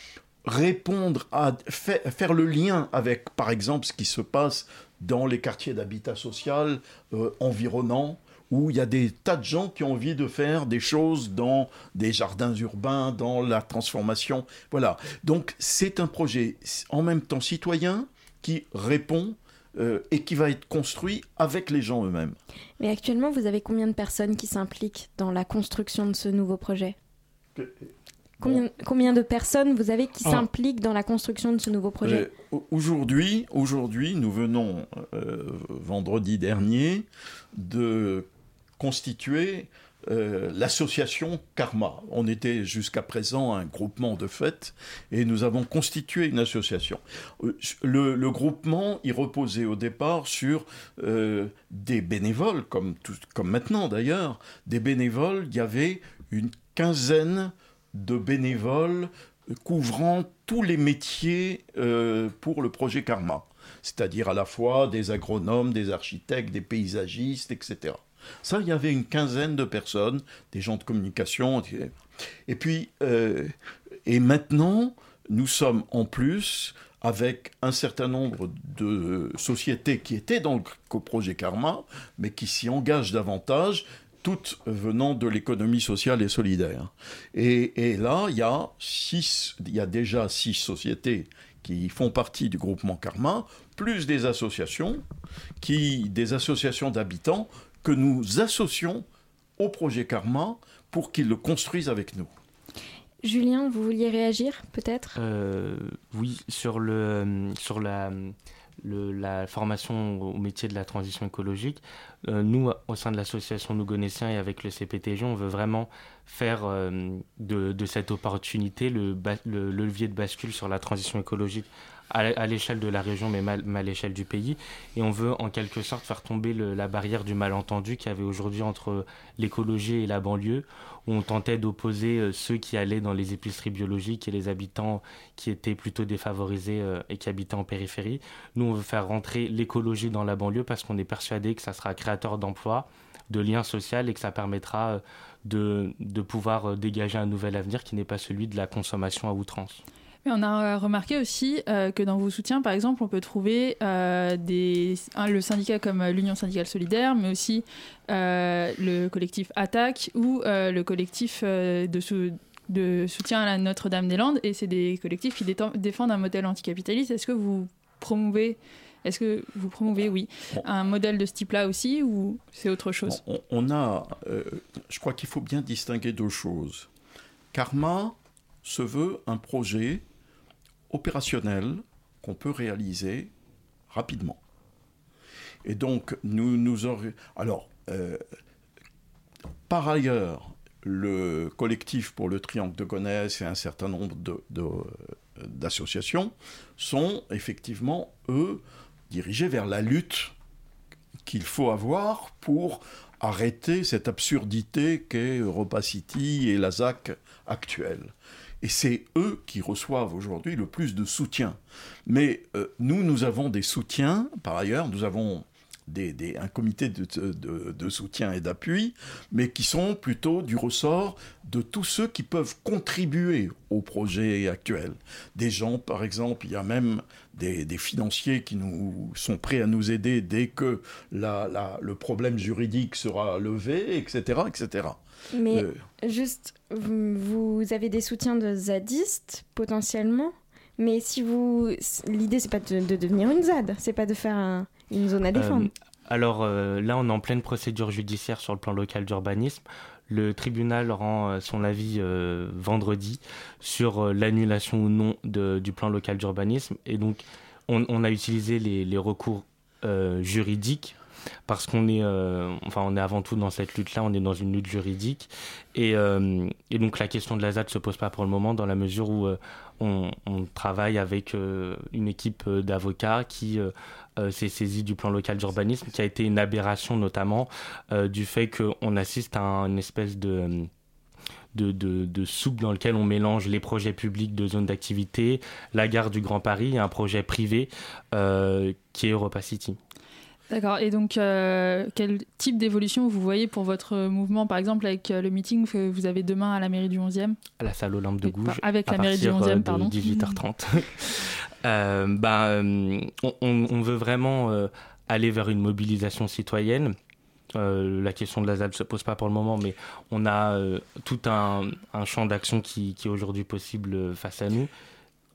répondre 0.45 1.27
à 1.31 1.55
faire 1.69 2.33
le 2.33 2.45
lien 2.45 2.89
avec, 2.91 3.29
par 3.31 3.49
exemple, 3.51 3.85
ce 3.85 3.93
qui 3.93 4.05
se 4.05 4.21
passe 4.21 4.67
dans 5.01 5.25
les 5.25 5.39
quartiers 5.39 5.73
d'habitat 5.73 6.15
social 6.15 6.79
euh, 7.13 7.31
environnants, 7.39 8.19
où 8.51 8.71
il 8.71 8.77
y 8.77 8.79
a 8.79 8.85
des 8.85 9.11
tas 9.11 9.37
de 9.37 9.43
gens 9.43 9.69
qui 9.69 9.83
ont 9.83 9.93
envie 9.93 10.15
de 10.15 10.27
faire 10.27 10.65
des 10.65 10.79
choses 10.79 11.31
dans 11.31 11.69
des 11.93 12.11
jardins 12.11 12.53
urbains, 12.55 13.11
dans 13.11 13.41
la 13.41 13.61
transformation. 13.61 14.45
Voilà. 14.71 14.97
Donc 15.23 15.55
c'est 15.59 15.99
un 15.99 16.07
projet 16.07 16.57
en 16.89 17.03
même 17.03 17.21
temps 17.21 17.41
citoyen 17.41 18.07
qui 18.41 18.65
répond 18.73 19.35
euh, 19.77 19.99
et 20.11 20.23
qui 20.23 20.35
va 20.35 20.49
être 20.49 20.67
construit 20.67 21.21
avec 21.37 21.69
les 21.69 21.81
gens 21.81 22.03
eux-mêmes. 22.03 22.33
Mais 22.79 22.89
actuellement, 22.89 23.29
vous 23.29 23.45
avez 23.45 23.61
combien 23.61 23.87
de 23.87 23.93
personnes 23.93 24.35
qui 24.35 24.47
s'impliquent 24.47 25.09
dans 25.17 25.31
la 25.31 25.45
construction 25.45 26.07
de 26.07 26.15
ce 26.15 26.27
nouveau 26.29 26.57
projet? 26.57 26.95
Combien, 28.39 28.69
combien, 28.85 29.13
de 29.13 29.21
personnes 29.21 29.75
vous 29.75 29.91
avez 29.91 30.07
qui 30.07 30.23
ah. 30.25 30.31
s'impliquent 30.31 30.79
dans 30.79 30.93
la 30.93 31.03
construction 31.03 31.51
de 31.53 31.59
ce 31.59 31.69
nouveau 31.69 31.91
projet? 31.91 32.31
Euh, 32.53 32.59
Aujourd'hui, 32.71 33.45
aujourd'hui, 33.51 34.15
nous 34.15 34.31
venons 34.31 34.87
euh, 35.13 35.43
vendredi 35.69 36.37
dernier 36.37 37.03
de 37.57 38.25
constituer 38.79 39.67
euh, 40.09 40.51
l'association 40.53 41.39
Karma. 41.55 42.01
On 42.09 42.27
était 42.27 42.63
jusqu'à 42.63 43.01
présent 43.01 43.53
un 43.53 43.65
groupement 43.65 44.15
de 44.15 44.27
fêtes 44.27 44.73
et 45.11 45.25
nous 45.25 45.43
avons 45.43 45.63
constitué 45.63 46.27
une 46.27 46.39
association. 46.39 46.99
Le, 47.81 48.15
le 48.15 48.31
groupement, 48.31 48.99
il 49.03 49.13
reposait 49.13 49.65
au 49.65 49.75
départ 49.75 50.27
sur 50.27 50.65
des 51.71 52.01
bénévoles, 52.01 52.63
comme, 52.63 52.95
maintenant 53.43 53.87
d'ailleurs, 53.87 54.39
des 54.67 54.79
bénévoles. 54.79 55.47
Il 55.49 55.55
y 55.55 55.59
avait 55.59 56.01
une 56.31 56.51
quinzaine 56.75 57.51
de 57.93 58.17
bénévoles 58.17 59.09
couvrant 59.63 60.23
tous 60.45 60.61
les 60.61 60.77
métiers 60.77 61.65
euh, 61.77 62.29
pour 62.41 62.61
le 62.61 62.71
projet 62.71 63.03
Karma, 63.03 63.45
c'est-à-dire 63.81 64.29
à 64.29 64.33
la 64.33 64.45
fois 64.45 64.87
des 64.87 65.11
agronomes, 65.11 65.73
des 65.73 65.91
architectes, 65.91 66.51
des 66.51 66.61
paysagistes, 66.61 67.51
etc. 67.51 67.95
Ça, 68.43 68.59
il 68.61 68.67
y 68.67 68.71
avait 68.71 68.91
une 68.91 69.05
quinzaine 69.05 69.55
de 69.55 69.63
personnes, 69.63 70.21
des 70.51 70.61
gens 70.61 70.77
de 70.77 70.83
communication. 70.83 71.61
Et 72.47 72.55
puis, 72.55 72.89
euh, 73.01 73.47
et 74.05 74.19
maintenant, 74.19 74.95
nous 75.29 75.47
sommes 75.47 75.83
en 75.91 76.05
plus 76.05 76.73
avec 77.01 77.51
un 77.61 77.71
certain 77.71 78.07
nombre 78.07 78.49
de 78.77 79.31
sociétés 79.35 79.99
qui 79.99 80.15
étaient 80.15 80.41
dans 80.41 80.55
le 80.55 80.99
projet 80.99 81.35
Karma, 81.35 81.83
mais 82.17 82.31
qui 82.31 82.47
s'y 82.47 82.69
engagent 82.69 83.11
davantage 83.11 83.85
toutes 84.21 84.59
venant 84.65 85.13
de 85.13 85.27
l'économie 85.27 85.79
sociale 85.79 86.21
et 86.21 86.27
solidaire. 86.27 86.91
Et, 87.33 87.95
là, 87.97 88.27
il 88.29 88.35
y, 88.35 88.41
a 88.41 88.69
six, 88.79 89.55
il 89.65 89.73
y 89.73 89.79
a 89.79 89.85
déjà 89.85 90.27
six 90.27 90.55
sociétés 90.55 91.27
qui 91.63 91.87
font 91.89 92.09
partie 92.09 92.49
du 92.49 92.57
groupement 92.57 92.97
Karma, 92.97 93.45
plus 93.75 94.07
des 94.07 94.25
associations, 94.25 95.01
qui, 95.61 96.09
des 96.09 96.33
associations 96.33 96.91
d'habitants 96.91 97.47
que 97.83 97.91
nous 97.91 98.39
associons 98.39 99.05
au 99.57 99.69
projet 99.69 100.05
Karma 100.05 100.57
pour 100.91 101.11
qu'ils 101.11 101.27
le 101.27 101.35
construisent 101.35 101.89
avec 101.89 102.15
nous. 102.15 102.27
Julien, 103.23 103.69
vous 103.69 103.83
vouliez 103.83 104.09
réagir 104.09 104.61
peut-être? 104.71 105.17
Euh, 105.19 105.77
Oui, 106.13 106.39
sur, 106.47 106.79
le, 106.79 107.51
sur 107.59 107.79
la 107.79 108.11
la 108.83 109.47
formation 109.47 110.21
au 110.21 110.37
métier 110.37 110.69
de 110.69 110.75
la 110.75 110.85
transition 110.85 111.25
écologique. 111.25 111.81
Euh, 112.27 112.43
nous, 112.43 112.71
au 112.87 112.95
sein 112.95 113.11
de 113.11 113.17
l'association 113.17 113.73
Nous 113.73 113.87
et 113.93 114.37
avec 114.37 114.63
le 114.63 114.69
CPTG, 114.69 115.23
on 115.23 115.35
veut 115.35 115.47
vraiment 115.47 115.89
faire 116.25 116.61
euh, 116.63 117.19
de, 117.37 117.85
cette 117.85 118.11
opportunité 118.11 118.89
le, 118.89 119.17
le, 119.45 119.71
levier 119.71 120.07
de 120.07 120.13
bascule 120.13 120.53
sur 120.53 120.67
la 120.67 120.79
transition 120.79 121.19
écologique 121.19 121.65
à 122.09 122.47
l'échelle 122.47 122.79
de 122.79 122.87
la 122.87 123.01
région, 123.01 123.29
mais 123.29 123.41
mal, 123.41 123.63
à 123.75 123.83
l'échelle 123.83 124.13
du 124.13 124.25
pays. 124.25 124.57
Et 124.95 125.01
on 125.01 125.11
veut 125.11 125.39
en 125.41 125.49
quelque 125.49 125.81
sorte 125.81 126.03
faire 126.03 126.21
tomber 126.21 126.53
la 126.53 126.87
barrière 126.87 127.23
du 127.23 127.33
malentendu 127.33 127.97
qu'il 127.97 128.07
y 128.07 128.11
avait 128.11 128.23
aujourd'hui 128.23 128.61
entre 128.61 129.05
l'écologie 129.37 130.03
et 130.03 130.07
la 130.07 130.19
banlieue, 130.19 130.65
où 131.07 131.13
on 131.13 131.21
tentait 131.21 131.57
d'opposer 131.57 132.19
euh, 132.19 132.31
ceux 132.31 132.57
qui 132.57 132.77
allaient 132.77 133.01
dans 133.01 133.13
les 133.13 133.33
épiceries 133.33 133.69
biologiques 133.69 134.27
et 134.27 134.31
les 134.31 134.47
habitants 134.47 135.01
qui 135.35 135.49
étaient 135.49 135.75
plutôt 135.75 136.05
défavorisés 136.05 136.81
euh, 136.81 137.01
et 137.09 137.17
qui 137.17 137.29
habitaient 137.29 137.55
en 137.55 137.63
périphérie. 137.63 138.19
Nous, 138.55 138.65
on 138.65 138.73
veut 138.73 138.83
faire 138.83 139.07
rentrer 139.07 139.47
l'écologie 139.47 140.09
dans 140.09 140.23
la 140.23 140.35
banlieue 140.35 140.63
parce 140.63 140.83
qu'on 140.83 140.97
est 140.97 141.05
persuadé 141.05 141.55
que 141.55 141.61
ça 141.61 141.73
sera 141.73 141.93
créateur 141.93 142.37
d'emplois, 142.37 142.87
de 143.29 143.39
liens 143.39 143.63
sociaux 143.63 143.99
et 144.05 144.13
que 144.13 144.19
ça 144.19 144.31
permettra 144.31 144.89
euh, 144.89 144.99
de, 145.45 145.93
de 145.99 146.21
pouvoir 146.21 146.75
dégager 146.75 147.17
un 147.17 147.25
nouvel 147.25 147.55
avenir 147.55 147.83
qui 147.83 147.95
n'est 147.95 148.03
pas 148.03 148.17
celui 148.17 148.47
de 148.47 148.57
la 148.57 148.67
consommation 148.67 149.29
à 149.29 149.33
outrance. 149.33 149.83
Mais 150.25 150.31
on 150.33 150.43
a 150.43 150.77
remarqué 150.77 151.17
aussi 151.17 151.61
euh, 151.69 151.91
que 151.91 152.03
dans 152.03 152.17
vos 152.17 152.29
soutiens, 152.29 152.61
par 152.61 152.73
exemple, 152.73 153.01
on 153.03 153.07
peut 153.07 153.21
trouver 153.21 153.77
euh, 153.81 154.35
des, 154.35 154.95
le 155.27 155.39
syndicat 155.39 155.79
comme 155.79 156.03
l'Union 156.07 156.35
syndicale 156.35 156.67
solidaire, 156.67 157.15
mais 157.15 157.31
aussi 157.31 157.63
euh, 158.11 158.73
le 158.77 159.07
collectif 159.07 159.51
Attaque 159.55 160.11
ou 160.15 160.41
le 160.45 160.81
collectif 160.81 161.43
de, 161.43 161.87
de, 162.69 163.07
soutien 163.07 163.41
à 163.41 163.45
la 163.45 163.57
Notre-Dame-des-Landes. 163.57 164.39
Et 164.43 164.53
c'est 164.53 164.67
des 164.67 164.99
collectifs 165.01 165.35
qui 165.35 165.45
défendent 165.75 166.11
un 166.11 166.17
modèle 166.17 166.45
anticapitaliste. 166.45 167.11
Est-ce 167.11 167.27
que 167.27 167.31
vous 167.31 167.67
promouvez 167.99 168.57
est-ce 169.05 169.17
que 169.17 169.45
vous 169.55 169.69
promouvez, 169.69 170.09
oui, 170.09 170.27
un 170.65 170.83
modèle 170.83 171.17
de 171.17 171.25
ce 171.25 171.31
type-là 171.31 171.69
aussi 171.69 172.03
ou 172.03 172.37
c'est 172.51 172.69
autre 172.69 172.91
chose? 172.91 173.23
On, 173.49 173.71
a, 173.71 174.05
je 174.89 174.99
crois 174.99 175.13
qu'il 175.13 175.29
faut 175.29 175.39
bien 175.39 175.61
distinguer 175.61 176.11
deux 176.11 176.27
choses. 176.27 176.89
Karma 177.53 178.13
se 178.61 178.81
veut 178.81 179.21
un 179.25 179.37
projet 179.37 180.01
opérationnel 180.89 181.77
qu'on 182.21 182.33
peut 182.33 182.51
réaliser 182.51 183.31
rapidement. 183.89 184.39
Et 185.65 185.75
donc, 185.75 186.17
nous, 186.23 186.57
nous 186.57 186.85
aurions... 186.85 187.13
Alors, 187.35 187.69
euh, 187.89 188.17
par 189.67 189.87
ailleurs, 189.89 190.53
le 190.83 191.49
collectif 191.55 192.11
pour 192.11 192.29
le 192.29 192.39
Triangle 192.39 192.75
de 192.75 192.83
Gonesse 192.83 193.41
et 193.41 193.45
un 193.45 193.55
certain 193.55 193.89
nombre 193.89 194.15
d'associations 195.39 196.25
de, 196.25 196.31
sont 196.77 197.23
effectivement, 197.31 198.13
eux, 198.29 198.61
dirigés 199.09 199.47
vers 199.47 199.65
la 199.65 199.81
lutte 199.81 200.31
qu'il 201.25 201.43
faut 201.43 201.69
avoir 201.69 202.31
pour 202.39 202.79
arrêter 203.19 203.83
cette 203.83 204.07
absurdité 204.07 205.05
qu'est 205.07 205.39
Europa 205.39 205.81
City 205.81 206.49
et 206.49 206.57
la 206.57 206.71
ZAC 206.71 207.11
actuelle. 207.45 208.13
Et 208.61 208.67
c'est 208.67 209.05
eux 209.15 209.41
qui 209.45 209.61
reçoivent 209.61 210.13
aujourd'hui 210.13 210.55
le 210.55 210.65
plus 210.65 210.95
de 210.95 211.05
soutien. 211.05 211.55
Mais 212.07 212.43
euh, 212.55 212.67
nous, 212.79 213.03
nous 213.03 213.23
avons 213.23 213.49
des 213.49 213.61
soutiens, 213.61 214.29
par 214.43 214.57
ailleurs, 214.57 214.89
nous 214.89 215.03
avons 215.03 215.43
des, 215.89 216.37
un 216.37 216.47
comité 216.47 216.89
de, 216.89 217.05
de, 217.71 217.89
soutien 217.89 218.31
et 218.31 218.41
d'appui, 218.41 218.93
mais 219.31 219.49
qui 219.49 219.63
sont 219.63 219.95
plutôt 219.95 220.41
du 220.41 220.55
ressort 220.55 221.15
de 221.49 221.61
tous 221.61 221.83
ceux 221.83 222.07
qui 222.07 222.23
peuvent 222.23 222.55
contribuer 222.63 223.49
au 223.69 223.81
projet 223.81 224.47
actuel. 224.47 224.93
Des 225.35 225.49
gens, 225.49 225.79
par 225.79 226.03
exemple, 226.03 226.45
il 226.45 226.51
y 226.51 226.55
a 226.55 226.63
même 226.63 227.01
des, 227.33 227.65
des 227.65 227.77
financiers 227.77 228.43
qui 228.43 228.55
nous 228.55 229.11
sont 229.15 229.37
prêts 229.37 229.61
à 229.61 229.67
nous 229.67 229.91
aider 229.91 230.21
dès 230.21 230.47
que 230.47 230.81
la, 231.11 231.79
le 231.81 231.95
problème 231.95 232.37
juridique 232.37 232.95
sera 232.95 233.39
levé, 233.39 233.97
etc. 233.97 234.41
etc. 234.47 234.89
Mais 235.33 235.63
euh, 235.63 235.73
juste, 236.07 236.53
vous, 236.71 237.63
avez 237.71 237.89
des 237.89 238.01
soutiens 238.01 238.35
de 238.35 238.53
zadistes 238.55 239.45
potentiellement, 239.55 240.31
mais 240.77 240.99
si 240.99 241.21
vous, 241.21 241.69
l'idée 242.07 242.39
c'est 242.39 242.49
pas 242.49 242.59
de, 242.59 242.79
devenir 242.79 243.29
une 243.29 243.43
ZAD, 243.43 243.75
c'est 243.77 243.93
pas 243.93 244.05
de 244.05 244.13
faire 244.13 244.65
une 244.91 245.09
zone 245.09 245.25
à 245.25 245.31
défendre. 245.31 245.65
Euh, 245.65 246.09
alors 246.09 246.41
euh, 246.41 246.81
là, 246.81 246.97
on 246.97 247.07
est 247.07 247.11
en 247.11 247.19
pleine 247.19 247.41
procédure 247.41 247.91
judiciaire 247.91 248.39
sur 248.39 248.53
le 248.53 248.59
plan 248.59 248.73
local 248.73 249.05
d'urbanisme. 249.05 249.63
Le 250.11 250.33
tribunal 250.33 250.91
rend 250.91 251.39
son 251.39 251.63
avis 251.63 252.01
vendredi 252.55 253.19
sur 253.59 254.11
l'annulation 254.11 254.83
ou 254.83 254.89
non 254.89 255.15
du 255.23 255.71
plan 255.71 255.89
local 255.89 256.17
d'urbanisme. 256.17 256.77
Et 256.87 256.97
donc, 256.97 257.17
on, 257.67 258.03
a 258.03 258.09
utilisé 258.09 258.57
les, 258.57 258.85
les 258.85 258.97
recours 258.97 259.43
juridiques 260.21 260.95
parce 261.47 261.65
qu'on 261.65 261.87
est, 261.87 262.03
enfin, 262.65 262.81
on 262.81 262.95
est 262.95 263.01
avant 263.01 263.21
tout 263.21 263.35
dans 263.35 263.49
cette 263.49 263.75
lutte-là, 263.75 264.03
on 264.03 264.13
est 264.13 264.19
dans 264.19 264.33
une 264.33 264.53
lutte 264.53 264.67
juridique. 264.67 265.29
Et, 265.75 265.91
et, 265.91 266.79
donc 266.79 266.99
la 266.99 267.07
question 267.07 267.37
de 267.37 267.41
la 267.41 267.53
ZAD 267.53 267.67
ne 267.67 267.71
se 267.71 267.77
pose 267.77 267.97
pas 267.97 268.09
pour 268.09 268.23
le 268.23 268.29
moment 268.29 268.53
dans 268.53 268.65
la 268.65 268.75
mesure 268.75 269.09
où 269.09 269.27
on, 269.79 270.11
on, 270.25 270.45
travaille 270.53 270.97
avec 270.97 271.35
une 271.93 272.07
équipe 272.07 272.49
d'avocats 272.49 273.23
qui 273.23 273.59
s'est 274.31 274.49
saisie 274.49 274.83
du 274.83 274.95
plan 274.95 275.09
local 275.09 275.37
d'urbanisme, 275.37 275.87
qui 275.91 276.01
a 276.01 276.05
été 276.05 276.23
une 276.23 276.39
aberration 276.39 276.97
notamment 276.97 277.47
du 277.91 278.25
fait 278.25 278.49
qu'on 278.49 278.97
assiste 278.97 279.35
à 279.35 279.41
une 279.41 279.79
espèce 279.79 280.17
de 280.17 280.67
soupe 282.25 282.61
dans 282.61 282.71
lequel 282.71 282.95
on 282.95 283.03
mélange 283.03 283.47
les 283.47 283.59
projets 283.59 283.93
publics 283.93 284.35
de 284.35 284.47
zones 284.47 284.65
d'activité, 284.65 285.39
la 285.73 285.87
gare 285.87 286.09
du 286.09 286.21
Grand 286.21 286.39
Paris 286.39 286.75
et 286.75 286.79
un 286.79 286.87
projet 286.87 287.23
privé 287.23 287.69
euh, 288.13 288.73
qui 288.93 289.07
est 289.07 289.11
Europa 289.11 289.41
City. 289.41 289.77
D'accord. 290.49 290.79
Et 290.79 290.89
donc, 290.89 291.17
euh, 291.17 291.87
quel 291.95 292.19
type 292.37 292.57
d'évolution 292.57 293.07
vous 293.07 293.21
voyez 293.21 293.47
pour 293.47 293.63
votre 293.63 294.07
mouvement, 294.07 294.47
par 294.47 294.57
exemple, 294.57 294.85
avec 294.87 295.11
euh, 295.11 295.21
le 295.21 295.29
meeting 295.29 295.67
que 295.67 295.89
vous 295.89 296.05
avez 296.05 296.23
demain 296.23 296.53
à 296.53 296.59
la 296.59 296.69
mairie 296.69 296.89
du 296.89 296.99
11e 296.99 297.35
À 297.59 297.63
la 297.63 297.73
salle 297.73 297.95
Olympe 297.95 298.19
de 298.21 298.29
Gouges. 298.29 298.59
Avec 298.61 298.89
la 298.89 298.97
mairie 298.97 299.19
du 299.19 299.27
11e, 299.27 299.61
pardon. 299.61 299.89
18h30. 299.89 300.65
ben, 302.17 303.01
on, 303.23 303.33
on, 303.41 303.81
veut 303.81 303.95
vraiment 303.95 304.51
aller 305.07 305.31
vers 305.31 305.49
une 305.49 305.59
mobilisation 305.59 306.27
citoyenne. 306.27 306.93
Euh, 307.55 308.01
la 308.01 308.13
question 308.13 308.41
de 308.41 308.47
la 308.47 308.57
ZAD 308.57 308.71
ne 308.71 308.75
se 308.75 308.83
pose 308.83 309.03
pas 309.03 309.15
pour 309.15 309.27
le 309.27 309.33
moment, 309.33 309.57
mais 309.57 309.75
on 310.11 310.25
a 310.25 310.53
euh, 310.53 310.79
tout 311.03 311.19
un, 311.25 311.71
champ 312.05 312.25
d'action 312.25 312.61
qui, 312.61 312.93
qui, 312.93 313.07
est 313.07 313.11
aujourd'hui 313.11 313.43
possible 313.43 313.93
euh, 313.95 314.13
face 314.13 314.41
à 314.41 314.49
nous. 314.49 314.67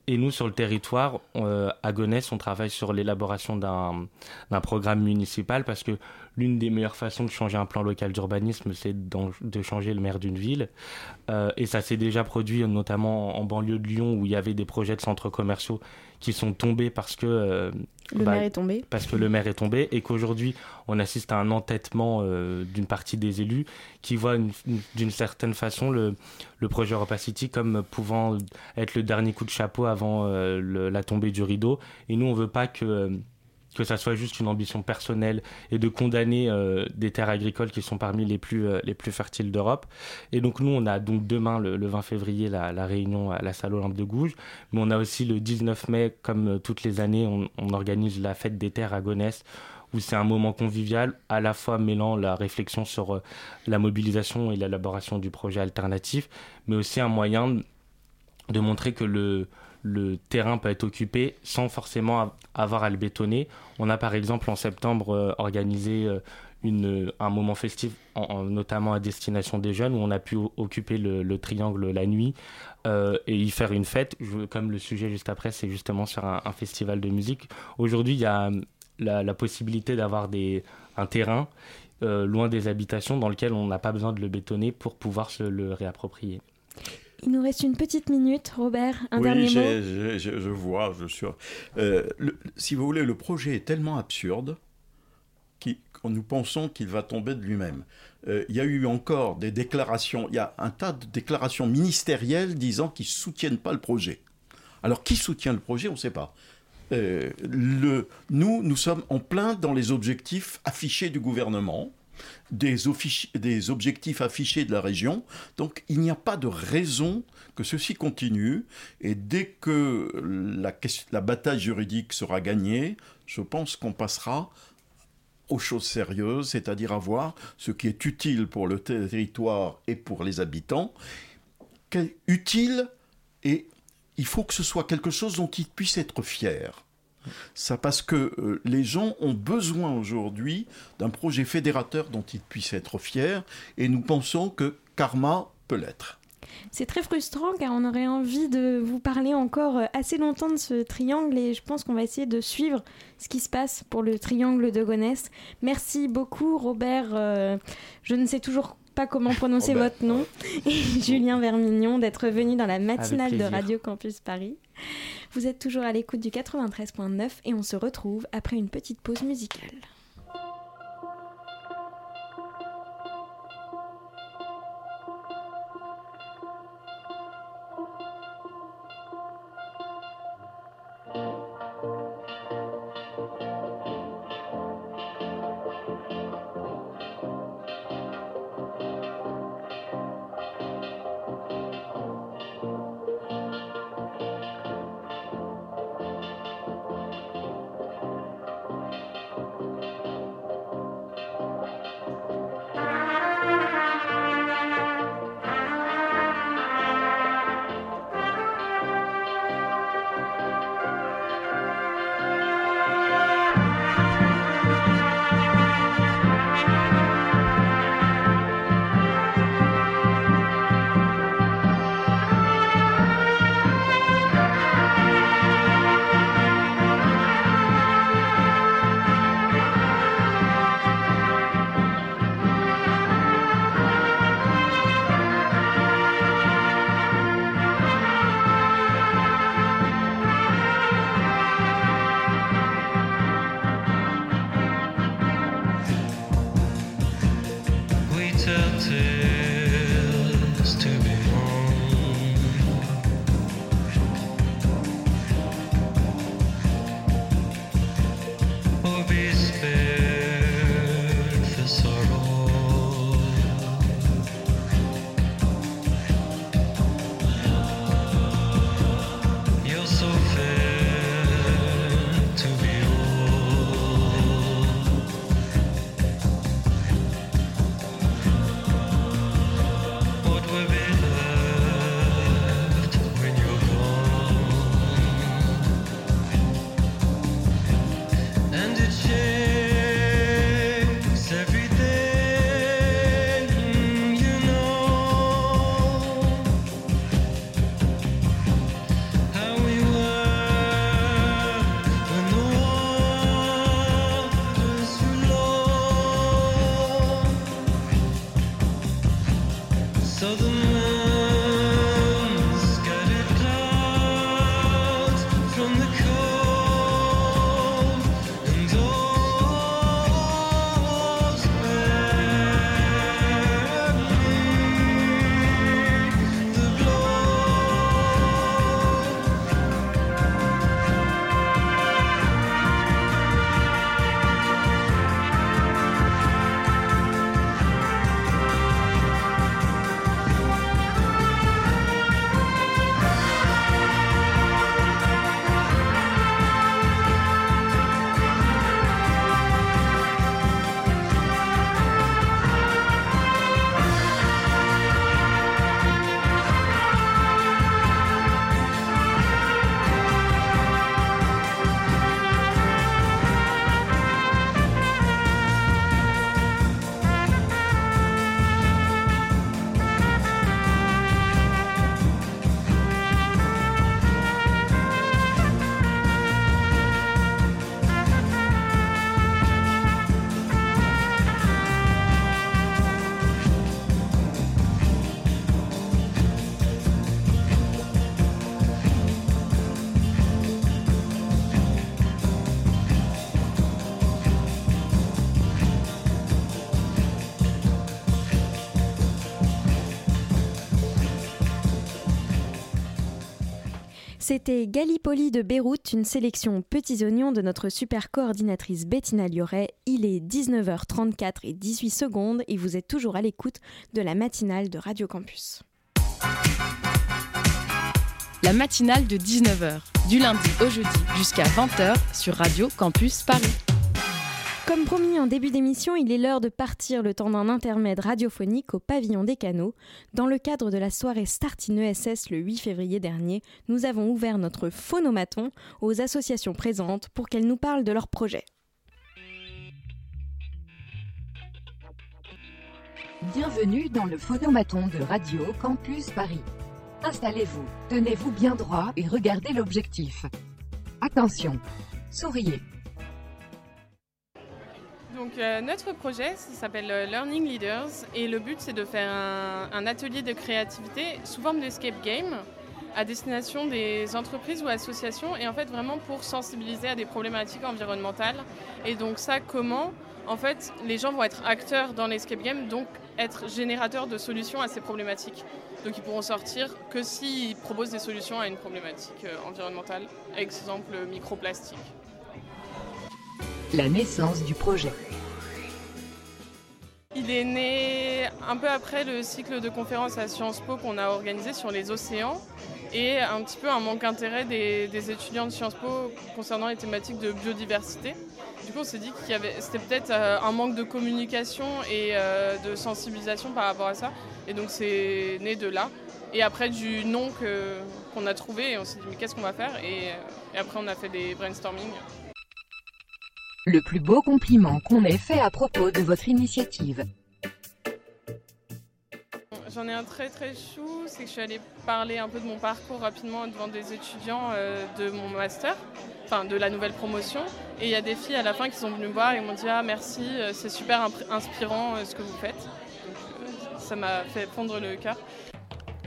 Et 0.07 0.17
nous, 0.17 0.29
sur 0.31 0.45
le 0.45 0.53
territoire, 0.53 1.19
à 1.35 1.91
Gonesse, 1.91 2.31
on 2.31 2.37
travaille 2.37 2.69
sur 2.69 2.93
l'élaboration 2.93 3.57
d'un 3.57 4.61
programme 4.61 5.01
municipal 5.01 5.63
parce 5.63 5.83
que 5.83 5.97
l'une 6.37 6.59
des 6.59 6.69
meilleures 6.69 6.95
façons 6.95 7.23
de 7.23 7.29
changer 7.29 7.57
un 7.57 7.65
plan 7.65 7.83
local 7.83 8.11
d'urbanisme, 8.11 8.73
c'est 8.73 8.95
de 9.09 9.61
changer 9.61 9.93
le 9.93 10.01
maire 10.01 10.19
d'une 10.19 10.37
ville. 10.37 10.69
et 11.57 11.65
ça 11.65 11.81
s'est 11.81 11.97
déjà 11.97 12.23
produit 12.23 12.65
notamment 12.67 13.37
en 13.39 13.43
banlieue 13.43 13.79
de 13.79 13.87
Lyon 13.87 14.13
où 14.13 14.25
il 14.25 14.31
y 14.31 14.35
avait 14.35 14.53
des 14.53 14.65
projets 14.65 14.95
de 14.95 15.01
centres 15.01 15.29
commerciaux 15.29 15.79
qui 16.19 16.33
sont 16.33 16.53
tombés 16.53 16.89
parce 16.89 17.15
que 17.15 17.25
euh, 17.25 17.71
le 18.15 18.23
bah, 18.23 18.31
maire 18.31 18.43
est 18.43 18.51
tombé. 18.51 18.83
Parce 18.89 19.05
que 19.05 19.15
le 19.15 19.29
maire 19.29 19.47
est 19.47 19.53
tombé 19.53 19.87
et 19.91 20.01
qu'aujourd'hui 20.01 20.55
on 20.87 20.99
assiste 20.99 21.31
à 21.31 21.37
un 21.37 21.51
entêtement 21.51 22.21
euh, 22.23 22.63
d'une 22.63 22.85
partie 22.85 23.17
des 23.17 23.41
élus 23.41 23.65
qui 24.01 24.15
voient 24.15 24.37
d'une 24.95 25.11
certaine 25.11 25.53
façon 25.53 25.91
le, 25.91 26.15
le 26.59 26.69
projet 26.69 26.95
Europa 26.95 27.17
City 27.17 27.49
comme 27.49 27.83
pouvant 27.83 28.37
être 28.77 28.95
le 28.95 29.03
dernier 29.03 29.33
coup 29.33 29.45
de 29.45 29.49
chapeau 29.49 29.85
avant 29.85 30.25
euh, 30.25 30.89
la 30.89 31.03
tombée 31.03 31.31
du 31.31 31.43
rideau. 31.43 31.79
Et 32.09 32.15
nous 32.15 32.25
on 32.25 32.33
veut 32.33 32.47
pas 32.49 32.67
que 32.67 33.11
que 33.75 33.83
ça 33.83 33.97
soit 33.97 34.15
juste 34.15 34.39
une 34.39 34.47
ambition 34.47 34.81
personnelle 34.81 35.43
et 35.71 35.77
de 35.77 35.87
condamner 35.87 36.49
euh, 36.49 36.85
des 36.95 37.11
terres 37.11 37.29
agricoles 37.29 37.71
qui 37.71 37.81
sont 37.81 37.97
parmi 37.97 38.25
les 38.25 38.37
plus, 38.37 38.67
euh, 38.67 38.79
les 38.83 38.93
plus 38.93 39.11
fertiles 39.11 39.51
d'Europe. 39.51 39.85
Et 40.31 40.41
donc 40.41 40.59
nous, 40.59 40.71
on 40.71 40.85
a 40.85 40.99
donc 40.99 41.27
demain, 41.27 41.59
le, 41.59 41.85
20 41.85 42.01
février, 42.01 42.49
la, 42.49 42.85
réunion 42.85 43.31
à 43.31 43.41
la 43.41 43.53
salle 43.53 43.73
Olympe 43.73 43.95
de 43.95 44.03
Gouges, 44.03 44.35
mais 44.71 44.81
on 44.81 44.89
a 44.89 44.97
aussi 44.97 45.25
le 45.25 45.39
19 45.39 45.89
mai, 45.89 46.15
comme 46.21 46.47
euh, 46.47 46.57
toutes 46.57 46.83
les 46.83 46.99
années, 46.99 47.27
on, 47.27 47.49
on, 47.57 47.73
organise 47.73 48.19
la 48.21 48.33
fête 48.33 48.57
des 48.57 48.71
terres 48.71 48.93
à 48.93 49.01
Gonesse, 49.01 49.43
où 49.93 49.99
c'est 49.99 50.15
un 50.15 50.23
moment 50.23 50.53
convivial, 50.53 51.13
à 51.29 51.41
la 51.41 51.53
fois 51.53 51.77
mêlant 51.77 52.15
la 52.15 52.35
réflexion 52.35 52.85
sur 52.85 53.21
la 53.67 53.79
mobilisation 53.79 54.51
et 54.51 54.55
l'élaboration 54.55 55.19
du 55.19 55.29
projet 55.29 55.59
alternatif, 55.61 56.29
mais 56.67 56.75
aussi 56.75 56.99
un 56.99 57.07
moyen 57.07 57.57
de 58.49 58.59
montrer 58.59 58.93
que 58.93 59.03
le, 59.03 59.47
le 59.85 60.17
terrain 60.17 60.57
peut 60.57 60.69
être 60.69 60.83
occupé 60.83 61.35
sans 61.43 61.69
forcément 61.69 62.33
avoir 62.55 62.83
à 62.83 62.89
le 62.89 62.97
bétonner. 62.97 63.47
On 63.77 63.87
a 63.91 63.97
par 63.99 64.15
exemple 64.15 64.49
en 64.49 64.55
septembre 64.55 65.13
euh, 65.13 65.35
organisé 65.37 66.07
euh, 66.07 67.11
un 67.19 67.29
moment 67.29 67.53
festif, 67.53 67.93
notamment 68.15 68.93
à 68.93 68.99
destination 68.99 69.59
des 69.59 69.75
jeunes, 69.75 69.93
où 69.93 69.99
on 69.99 70.09
a 70.09 70.17
pu 70.17 70.37
occuper 70.57 70.97
le, 70.97 71.37
triangle 71.37 71.91
la 71.91 72.07
nuit 72.07 72.33
euh, 72.87 73.19
et 73.27 73.35
y 73.35 73.51
faire 73.51 73.71
une 73.71 73.85
fête. 73.85 74.15
comme 74.49 74.71
le 74.71 74.79
sujet 74.79 75.11
juste 75.11 75.29
après, 75.29 75.51
c'est 75.51 75.69
justement 75.69 76.07
sur 76.07 76.25
un, 76.25 76.41
festival 76.53 76.99
de 76.99 77.09
musique. 77.09 77.47
Aujourd'hui, 77.77 78.15
il 78.15 78.19
y 78.19 78.25
a 78.25 78.49
la, 78.97 79.33
possibilité 79.35 79.95
d'avoir 79.95 80.27
un 80.97 81.05
terrain 81.05 81.47
loin 82.01 82.47
des 82.47 82.67
habitations 82.67 83.19
dans 83.19 83.29
lequel 83.29 83.53
on 83.53 83.67
n'a 83.67 83.77
pas 83.77 83.91
besoin 83.91 84.11
de 84.11 84.19
le 84.19 84.27
bétonner 84.27 84.71
pour 84.71 84.95
pouvoir 84.95 85.29
se 85.29 85.43
le 85.43 85.71
réapproprier. 85.71 86.41
Il 87.23 87.31
nous 87.31 87.41
reste 87.41 87.63
une 87.63 87.75
petite 87.75 88.09
minute, 88.09 88.49
Robert. 88.55 89.07
Un 89.11 89.21
dernier 89.21 89.45
mot. 89.45 89.49
Je, 89.49 90.17
je, 90.17 90.49
vois, 90.49 90.93
je 90.99 91.07
suis. 91.07 91.27
Euh, 91.77 92.07
si 92.55 92.75
vous 92.75 92.85
voulez, 92.85 93.03
le 93.03 93.15
projet 93.15 93.55
est 93.55 93.65
tellement 93.65 93.97
absurde 93.97 94.57
qu'on 96.01 96.09
nous 96.09 96.23
pensons 96.23 96.69
qu'il 96.69 96.87
va 96.87 97.03
tomber 97.03 97.35
de 97.35 97.41
lui-même. 97.41 97.83
Euh, 98.27 98.43
il 98.49 98.55
y 98.55 98.59
a 98.59 98.63
eu 98.63 98.85
encore 98.85 99.37
des 99.37 99.51
déclarations, 99.51 100.27
il 100.29 100.35
y 100.35 100.39
a 100.39 100.53
un 100.57 100.69
tas 100.69 100.91
de 100.91 101.05
déclarations 101.05 101.67
ministérielles 101.67 102.55
disant 102.55 102.89
qu'ils 102.89 103.05
ne 103.05 103.09
soutiennent 103.09 103.57
pas 103.57 103.73
le 103.73 103.79
projet. 103.79 104.21
Alors 104.83 105.03
qui 105.03 105.15
soutient 105.15 105.53
le 105.53 105.59
projet 105.59 105.87
On 105.87 105.93
ne 105.93 105.97
sait 105.97 106.11
pas. 106.11 106.33
Euh, 106.91 107.31
le, 107.41 108.07
nous, 108.29 108.61
nous 108.61 108.75
sommes 108.75 109.03
en 109.09 109.19
plein 109.19 109.55
dans 109.55 109.73
les 109.73 109.91
objectifs 109.91 110.59
affichés 110.65 111.09
du 111.09 111.19
gouvernement 111.19 111.91
des, 112.51 112.87
objectifs 113.69 114.21
affichés 114.21 114.65
de 114.65 114.71
la 114.71 114.81
région. 114.81 115.23
Donc 115.57 115.83
il 115.89 115.99
n'y 115.99 116.09
a 116.09 116.15
pas 116.15 116.37
de 116.37 116.47
raison 116.47 117.23
que 117.55 117.63
ceci 117.63 117.93
continue. 117.93 118.65
Et 119.01 119.15
dès 119.15 119.55
que 119.61 120.11
la, 120.61 120.73
la 121.11 121.21
bataille 121.21 121.59
juridique 121.59 122.13
sera 122.13 122.41
gagnée, 122.41 122.97
je 123.25 123.41
pense 123.41 123.75
qu'on 123.75 123.93
passera 123.93 124.51
aux 125.49 125.59
choses 125.59 125.85
sérieuses, 125.85 126.49
c'est-à-dire 126.49 126.91
à 126.91 126.97
voir 126.97 127.35
ce 127.57 127.71
qui 127.71 127.87
est 127.87 128.05
utile 128.05 128.47
pour 128.47 128.67
le 128.67 128.79
territoire 128.79 129.79
et 129.87 129.95
pour 129.95 130.23
les 130.23 130.39
habitants, 130.39 130.93
utile 132.27 132.89
et 133.43 133.67
il 134.17 134.25
faut 134.25 134.43
que 134.43 134.53
ce 134.53 134.63
soit 134.63 134.85
quelque 134.85 135.11
chose 135.11 135.35
dont 135.35 135.47
ils 135.47 135.67
puissent 135.67 135.97
être 135.97 136.21
fiers. 136.21 136.71
Ça 137.53 137.77
parce 137.77 138.01
que 138.01 138.33
euh, 138.37 138.61
les 138.65 138.83
gens 138.83 139.15
ont 139.19 139.33
besoin 139.33 139.93
aujourd'hui 139.93 140.67
d'un 140.99 141.09
projet 141.09 141.45
fédérateur 141.45 142.09
dont 142.09 142.23
ils 142.33 142.39
puissent 142.39 142.73
être 142.73 142.97
fiers 142.97 143.39
et 143.77 143.89
nous 143.89 144.01
pensons 144.01 144.49
que 144.49 144.75
Karma 144.95 145.49
peut 145.67 145.75
l'être. 145.75 146.19
C'est 146.71 146.85
très 146.85 147.03
frustrant 147.03 147.53
car 147.59 147.71
on 147.71 147.85
aurait 147.85 148.07
envie 148.07 148.49
de 148.49 148.81
vous 148.83 148.99
parler 148.99 149.33
encore 149.33 149.77
euh, 149.77 149.85
assez 149.93 150.17
longtemps 150.17 150.49
de 150.49 150.57
ce 150.57 150.83
triangle 150.83 151.37
et 151.37 151.53
je 151.53 151.61
pense 151.61 151.83
qu'on 151.83 151.93
va 151.93 152.03
essayer 152.03 152.27
de 152.27 152.41
suivre 152.41 152.83
ce 153.17 153.29
qui 153.29 153.39
se 153.39 153.49
passe 153.49 153.83
pour 153.89 154.03
le 154.03 154.19
triangle 154.19 154.71
de 154.71 154.83
Gonesse. 154.83 155.31
Merci 155.61 156.07
beaucoup 156.07 156.57
Robert. 156.57 157.09
Euh, 157.13 157.57
je 158.03 158.15
ne 158.15 158.25
sais 158.25 158.39
toujours 158.39 158.77
pas 158.95 159.07
comment 159.07 159.33
prononcer 159.33 159.73
votre 159.73 160.03
nom. 160.03 160.25
Et 160.65 160.71
Julien 161.01 161.39
Vermignon 161.39 161.99
d'être 161.99 162.27
venu 162.29 162.55
dans 162.55 162.65
la 162.65 162.79
matinale 162.79 163.37
de 163.37 163.43
Radio 163.43 163.77
Campus 163.77 164.19
Paris. 164.21 164.57
Vous 165.33 165.47
êtes 165.47 165.59
toujours 165.59 165.83
à 165.83 165.91
l'écoute 165.91 166.21
du 166.21 166.29
93.9 166.29 167.29
et 167.43 167.53
on 167.53 167.61
se 167.61 167.75
retrouve 167.75 168.25
après 168.31 168.55
une 168.55 168.69
petite 168.69 169.01
pause 169.01 169.21
musicale. 169.21 169.75
mountain. 248.89 249.24
C'était 404.27 404.65
Gallipoli 404.65 405.29
de 405.29 405.43
Beyrouth, 405.43 405.93
une 405.93 406.03
sélection 406.03 406.63
petits 406.63 407.05
oignons 407.05 407.31
de 407.31 407.43
notre 407.43 407.69
super 407.69 408.09
coordinatrice 408.09 408.87
Bettina 408.87 409.27
Lioret. 409.27 409.75
Il 409.85 410.03
est 410.03 410.19
19h34 410.19 411.31
et 411.43 411.53
18 411.53 411.91
secondes 411.91 412.41
et 412.47 412.57
vous 412.57 412.75
êtes 412.75 412.87
toujours 412.87 413.17
à 413.17 413.21
l'écoute 413.21 413.57
de 413.93 414.01
la 414.01 414.15
matinale 414.15 414.71
de 414.71 414.79
Radio 414.79 415.05
Campus. 415.05 415.61
La 418.41 418.53
matinale 418.53 419.05
de 419.05 419.17
19h, 419.17 419.81
du 420.09 420.17
lundi 420.17 420.49
au 420.59 420.69
jeudi 420.71 420.89
jusqu'à 421.17 421.43
20h 421.43 421.93
sur 422.11 422.33
Radio 422.33 422.67
Campus 422.75 423.21
Paris. 423.21 423.64
Comme 424.67 424.85
promis 424.85 425.19
en 425.19 425.27
début 425.27 425.51
d'émission, 425.51 425.95
il 425.95 426.11
est 426.11 426.17
l'heure 426.17 426.41
de 426.41 426.49
partir 426.49 427.03
le 427.03 427.13
temps 427.13 427.29
d'un 427.29 427.49
intermède 427.49 427.99
radiophonique 427.99 428.73
au 428.73 428.79
pavillon 428.79 429.23
des 429.23 429.35
canaux. 429.35 429.75
Dans 430.13 430.25
le 430.25 430.39
cadre 430.39 430.71
de 430.71 430.79
la 430.79 430.89
soirée 430.89 431.27
Startine 431.27 431.77
ESS 431.77 432.31
le 432.31 432.37
8 432.37 432.57
février 432.57 432.99
dernier, 432.99 433.43
nous 433.67 433.85
avons 433.85 434.09
ouvert 434.09 434.39
notre 434.39 434.71
phonomaton 434.71 435.51
aux 435.81 436.01
associations 436.01 436.53
présentes 436.53 437.09
pour 437.09 437.29
qu'elles 437.29 437.45
nous 437.45 437.57
parlent 437.57 437.83
de 437.83 437.91
leurs 437.91 438.07
projets. 438.07 438.43
Bienvenue 443.35 443.87
dans 443.89 444.05
le 444.05 444.17
phonomaton 444.17 444.87
de 444.87 445.03
Radio 445.03 445.45
Campus 445.61 446.09
Paris. 446.09 446.41
Installez-vous, 447.03 447.65
tenez-vous 447.89 448.31
bien 448.31 448.55
droit 448.55 448.93
et 448.97 449.07
regardez 449.07 449.53
l'objectif. 449.53 450.25
Attention, 451.01 451.59
souriez. 452.09 452.59
Donc 455.15 455.37
euh, 455.37 455.61
notre 455.61 455.93
projet 455.93 456.35
s'appelle 456.35 456.91
euh, 456.91 457.05
Learning 457.05 457.47
Leaders 457.47 457.89
et 458.13 458.27
le 458.27 458.39
but 458.39 458.57
c'est 458.59 458.73
de 458.73 458.83
faire 458.83 459.09
un, 459.09 459.87
atelier 459.87 460.21
de 460.21 460.33
créativité 460.33 461.19
sous 461.23 461.41
forme 461.41 461.61
d'escape 461.61 462.01
game 462.03 462.35
à 462.97 463.05
destination 463.05 463.65
des 463.65 464.15
entreprises 464.17 464.61
ou 464.61 464.67
associations 464.67 465.37
et 465.37 465.47
en 465.47 465.53
fait 465.53 465.69
vraiment 465.69 465.99
pour 465.99 466.23
sensibiliser 466.23 466.89
à 466.89 466.95
des 466.95 467.05
problématiques 467.05 467.63
environnementales. 467.63 468.43
Et 468.85 468.95
donc 468.95 469.17
ça 469.17 469.39
comment 469.39 469.93
En 470.27 470.35
fait 470.35 470.73
les 470.85 470.97
gens 470.97 471.13
vont 471.13 471.23
être 471.23 471.45
acteurs 471.45 471.93
dans 471.93 472.07
l'escape 472.07 472.41
game 472.41 472.67
donc 472.67 472.87
être 473.17 473.47
générateurs 473.47 474.07
de 474.07 474.17
solutions 474.17 474.59
à 474.59 474.67
ces 474.67 474.81
problématiques. 474.81 475.45
Donc 475.85 475.97
ils 475.97 476.03
pourront 476.03 476.23
sortir 476.23 476.75
que 476.89 477.03
s'ils 477.03 477.55
proposent 477.55 477.91
des 477.91 477.99
solutions 477.99 478.39
à 478.39 478.47
une 478.47 478.57
problématique 478.57 479.23
euh, 479.23 479.37
environnementale, 479.47 480.03
exemple 480.35 481.05
microplastique 481.09 481.77
la 483.75 483.89
naissance 483.89 484.43
du 484.43 484.53
projet. 484.53 484.91
Il 487.15 487.29
est 487.29 487.43
né 487.43 488.27
un 488.47 488.57
peu 488.57 488.67
après 488.69 489.03
le 489.03 489.23
cycle 489.23 489.59
de 489.59 489.69
conférences 489.69 490.17
à 490.17 490.27
Sciences 490.27 490.61
Po 490.61 490.77
qu'on 490.77 490.97
a 490.97 491.07
organisé 491.07 491.53
sur 491.53 491.71
les 491.71 491.91
océans 491.91 492.41
et 492.93 493.19
un 493.19 493.41
petit 493.43 493.57
peu 493.57 493.69
un 493.69 493.79
manque 493.79 494.01
d'intérêt 494.01 494.45
des, 494.45 495.11
étudiants 495.11 495.45
de 495.45 495.51
Sciences 495.51 495.75
Po 495.75 496.11
concernant 496.35 496.67
les 496.67 496.75
thématiques 496.75 497.19
de 497.19 497.31
biodiversité. 497.31 498.15
Du 498.65 498.71
coup, 498.71 498.79
on 498.79 498.83
s'est 498.83 498.97
dit 498.97 499.11
qu'il 499.11 499.31
y 499.31 499.33
avait, 499.33 499.55
c'était 499.59 499.79
peut-être 499.79 500.09
euh, 500.09 500.39
un 500.41 500.51
manque 500.51 500.75
de 500.75 500.83
communication 500.83 501.65
et 501.91 502.11
euh, 502.13 502.57
de 502.57 502.75
sensibilisation 502.75 503.51
par 503.51 503.65
rapport 503.65 503.87
à 503.87 503.93
ça. 503.93 504.11
Et 504.47 504.53
donc, 504.53 504.69
c'est 504.69 505.37
né 505.41 505.55
de 505.55 505.67
là. 505.67 505.89
Et 506.33 506.41
après, 506.41 506.69
du 506.69 507.05
nom 507.05 507.29
qu'on 508.13 508.25
a 508.25 508.33
trouvé, 508.33 508.77
on 508.77 508.85
s'est 508.85 508.99
dit, 508.99 509.05
mais 509.09 509.15
qu'est-ce 509.15 509.35
qu'on 509.35 509.41
va 509.41 509.53
faire? 509.53 509.71
Et, 509.83 510.07
et 510.53 510.57
après, 510.57 510.79
on 510.81 510.87
a 510.87 510.95
fait 510.95 511.09
des 511.09 511.35
brainstorming 511.35 511.89
le 513.65 513.81
plus 513.81 513.99
beau 513.99 514.21
compliment 514.21 514.79
qu'on 514.79 515.03
ait 515.03 515.17
fait 515.17 515.39
à 515.39 515.49
propos 515.49 515.89
de 515.89 516.01
votre 516.01 516.27
initiative. 516.27 517.03
J'en 519.73 519.87
ai 519.87 519.93
un 519.93 520.03
très 520.03 520.29
très 520.29 520.53
chou, 520.53 521.03
c'est 521.07 521.23
que 521.23 521.27
je 521.27 521.31
suis 521.31 521.41
allée 521.41 521.59
parler 521.85 522.19
un 522.19 522.29
peu 522.29 522.39
de 522.39 522.45
mon 522.45 522.59
parcours 522.59 522.99
rapidement 522.99 523.47
devant 523.47 523.67
des 523.67 523.91
étudiants 523.91 524.51
euh, 524.53 524.85
de 524.99 525.09
mon 525.09 525.29
master, 525.29 525.75
enfin 526.25 526.45
de 526.45 526.55
la 526.55 526.69
nouvelle 526.69 526.93
promotion. 526.93 527.41
Et 527.81 527.85
il 527.85 527.89
y 527.89 527.95
a 527.95 528.01
des 528.01 528.15
filles 528.15 528.35
à 528.35 528.43
la 528.43 528.53
fin 528.53 528.69
qui 528.69 528.77
sont 528.77 528.91
venues 528.91 529.07
me 529.07 529.13
voir 529.13 529.33
et 529.33 529.41
m'ont 529.41 529.55
dit 529.55 529.67
Ah 529.67 529.81
merci, 529.81 530.23
euh, 530.23 530.53
c'est 530.53 530.69
super 530.69 531.09
inspirant 531.31 531.95
euh, 531.95 532.05
ce 532.05 532.15
que 532.15 532.21
vous 532.21 532.37
faites. 532.37 532.69
ça 533.79 533.95
m'a 533.95 534.23
fait 534.25 534.45
fondre 534.45 534.79
le 534.79 534.95
cœur. 534.95 535.17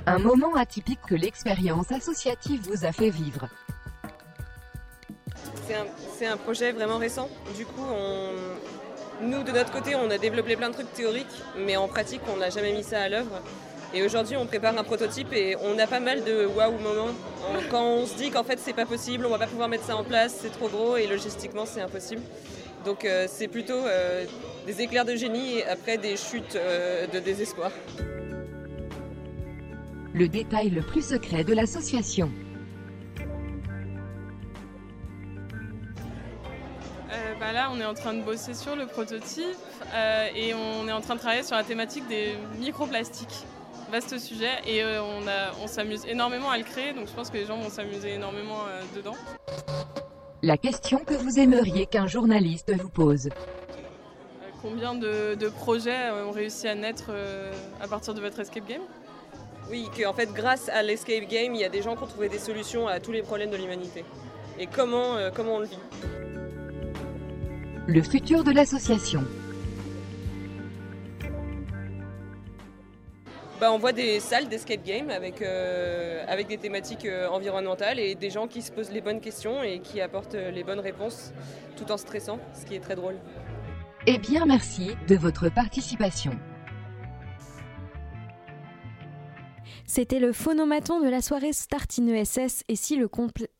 Un 0.06 0.18
moment 0.18 0.54
atypique 0.54 1.00
que 1.06 1.16
l'expérience 1.16 1.90
associative 1.90 2.60
vous 2.70 2.86
a 2.86 2.92
fait 2.92 3.10
vivre 3.10 3.48
c'est 6.16 6.26
un, 6.26 6.36
projet 6.36 6.72
vraiment 6.72 6.98
récent. 6.98 7.28
Du 7.56 7.66
coup, 7.66 7.84
nous, 9.20 9.42
de 9.42 9.52
notre 9.52 9.72
côté, 9.72 9.94
on 9.94 10.10
a 10.10 10.18
développé 10.18 10.56
plein 10.56 10.68
de 10.68 10.74
trucs 10.74 10.92
théoriques, 10.92 11.26
mais 11.56 11.76
en 11.76 11.88
pratique, 11.88 12.20
on 12.32 12.38
n'a 12.38 12.50
jamais 12.50 12.72
mis 12.72 12.84
ça 12.84 13.02
à 13.02 13.08
l'œuvre. 13.08 13.42
Et 13.94 14.02
aujourd'hui, 14.02 14.36
on 14.36 14.46
prépare 14.46 14.76
un 14.78 14.84
prototype 14.84 15.32
et 15.32 15.56
on 15.62 15.78
a 15.78 15.86
pas 15.86 16.00
mal 16.00 16.22
de 16.22 16.44
waouh 16.46 16.78
moments. 16.78 17.14
Quand 17.70 17.82
on 17.82 18.06
se 18.06 18.14
dit 18.16 18.30
qu'en 18.30 18.44
fait, 18.44 18.58
c'est 18.58 18.74
pas 18.74 18.84
possible, 18.84 19.24
on 19.24 19.30
va 19.30 19.38
pas 19.38 19.46
pouvoir 19.46 19.68
mettre 19.68 19.84
ça 19.84 19.96
en 19.96 20.04
place, 20.04 20.38
c'est 20.42 20.52
trop 20.52 20.68
gros 20.68 20.96
et 20.96 21.06
logistiquement, 21.06 21.64
c'est 21.64 21.80
impossible. 21.80 22.20
Donc, 22.84 23.04
euh, 23.04 23.26
c'est 23.28 23.48
plutôt 23.48 23.72
euh, 23.72 24.24
des 24.66 24.82
éclairs 24.82 25.04
de 25.06 25.16
génie 25.16 25.58
et 25.58 25.66
après 25.66 25.96
des 25.96 26.16
chutes 26.16 26.56
euh, 26.56 27.06
de 27.06 27.18
désespoir. 27.18 27.72
Le 30.14 30.28
détail 30.28 30.70
le 30.70 30.82
plus 30.82 31.02
secret 31.02 31.44
de 31.44 31.54
l'association. 31.54 32.30
Bah 37.40 37.52
là, 37.52 37.70
on 37.72 37.80
est 37.80 37.84
en 37.84 37.94
train 37.94 38.14
de 38.14 38.22
bosser 38.22 38.52
sur 38.52 38.76
le 38.76 38.86
prototype 38.86 39.44
euh, 39.94 40.26
et 40.34 40.52
on 40.54 40.86
est 40.88 40.92
en 40.92 41.00
train 41.00 41.14
de 41.14 41.20
travailler 41.20 41.42
sur 41.42 41.56
la 41.56 41.64
thématique 41.64 42.06
des 42.08 42.34
microplastiques. 42.58 43.46
Vaste 43.90 44.18
sujet 44.18 44.50
et 44.66 44.82
euh, 44.82 45.00
on, 45.62 45.66
s'amuse 45.66 46.04
énormément 46.06 46.50
à 46.50 46.58
le 46.58 46.64
créer, 46.64 46.92
donc 46.92 47.08
je 47.08 47.12
pense 47.14 47.30
que 47.30 47.38
les 47.38 47.46
gens 47.46 47.56
vont 47.56 47.70
s'amuser 47.70 48.14
énormément 48.14 48.64
euh, 48.68 48.82
dedans. 48.94 49.14
La 50.42 50.58
question 50.58 50.98
que 50.98 51.14
vous 51.14 51.38
aimeriez 51.38 51.86
qu'un 51.86 52.06
journaliste 52.06 52.70
vous 52.76 52.90
pose. 52.90 53.30
Combien 54.60 54.94
de, 54.94 55.36
de 55.36 55.48
projets 55.48 56.10
ont 56.10 56.32
réussi 56.32 56.68
à 56.68 56.74
naître 56.74 57.12
à 57.80 57.88
partir 57.88 58.12
de 58.12 58.20
votre 58.20 58.40
escape 58.40 58.66
game? 58.66 58.82
Oui, 59.70 59.88
qu'en 59.98 60.12
fait, 60.12 60.30
grâce 60.32 60.68
à 60.68 60.82
l'escape 60.82 61.26
game, 61.28 61.54
il 61.54 61.60
y 61.60 61.64
a 61.64 61.68
des 61.70 61.80
gens 61.80 61.96
qui 61.96 62.02
ont 62.02 62.06
trouvé 62.06 62.28
des 62.28 62.38
solutions 62.38 62.88
à 62.88 63.00
tous 63.00 63.12
les 63.12 63.22
problèmes 63.22 63.50
de 63.50 63.56
l'humanité. 63.56 64.04
Et 64.58 64.66
comment, 64.66 65.16
comment 65.34 65.54
on 65.54 65.60
le 65.60 65.66
vit 65.66 65.78
le 67.88 68.02
futur 68.02 68.44
de 68.44 68.52
l'association. 68.52 69.24
Bah, 73.60 73.72
on 73.72 73.78
voit 73.78 73.92
des 73.92 74.20
salles 74.20 74.48
d'escape 74.48 74.84
game 74.84 75.08
avec, 75.08 75.40
euh, 75.40 76.22
avec 76.28 76.46
des 76.46 76.58
thématiques 76.58 77.06
euh, 77.06 77.28
environnementales 77.28 77.98
et 77.98 78.14
des 78.14 78.30
gens 78.30 78.46
qui 78.46 78.60
se 78.60 78.70
posent 78.70 78.92
les 78.92 79.00
bonnes 79.00 79.20
questions 79.20 79.62
et 79.62 79.80
qui 79.80 80.02
apportent 80.02 80.34
euh, 80.34 80.50
les 80.50 80.62
bonnes 80.62 80.78
réponses 80.80 81.32
tout 81.76 81.90
en 81.90 81.96
stressant, 81.96 82.38
ce 82.54 82.66
qui 82.66 82.76
est 82.76 82.80
très 82.80 82.94
drôle. 82.94 83.16
Eh 84.06 84.18
bien, 84.18 84.44
merci 84.44 84.90
de 85.08 85.16
votre 85.16 85.48
participation. 85.48 86.32
C'était 89.90 90.20
le 90.20 90.34
phonomaton 90.34 91.00
de 91.00 91.08
la 91.08 91.22
soirée 91.22 91.54
Startine 91.54 92.10
ESS 92.10 92.62
et 92.68 92.76
si 92.76 92.96
le, 92.96 93.08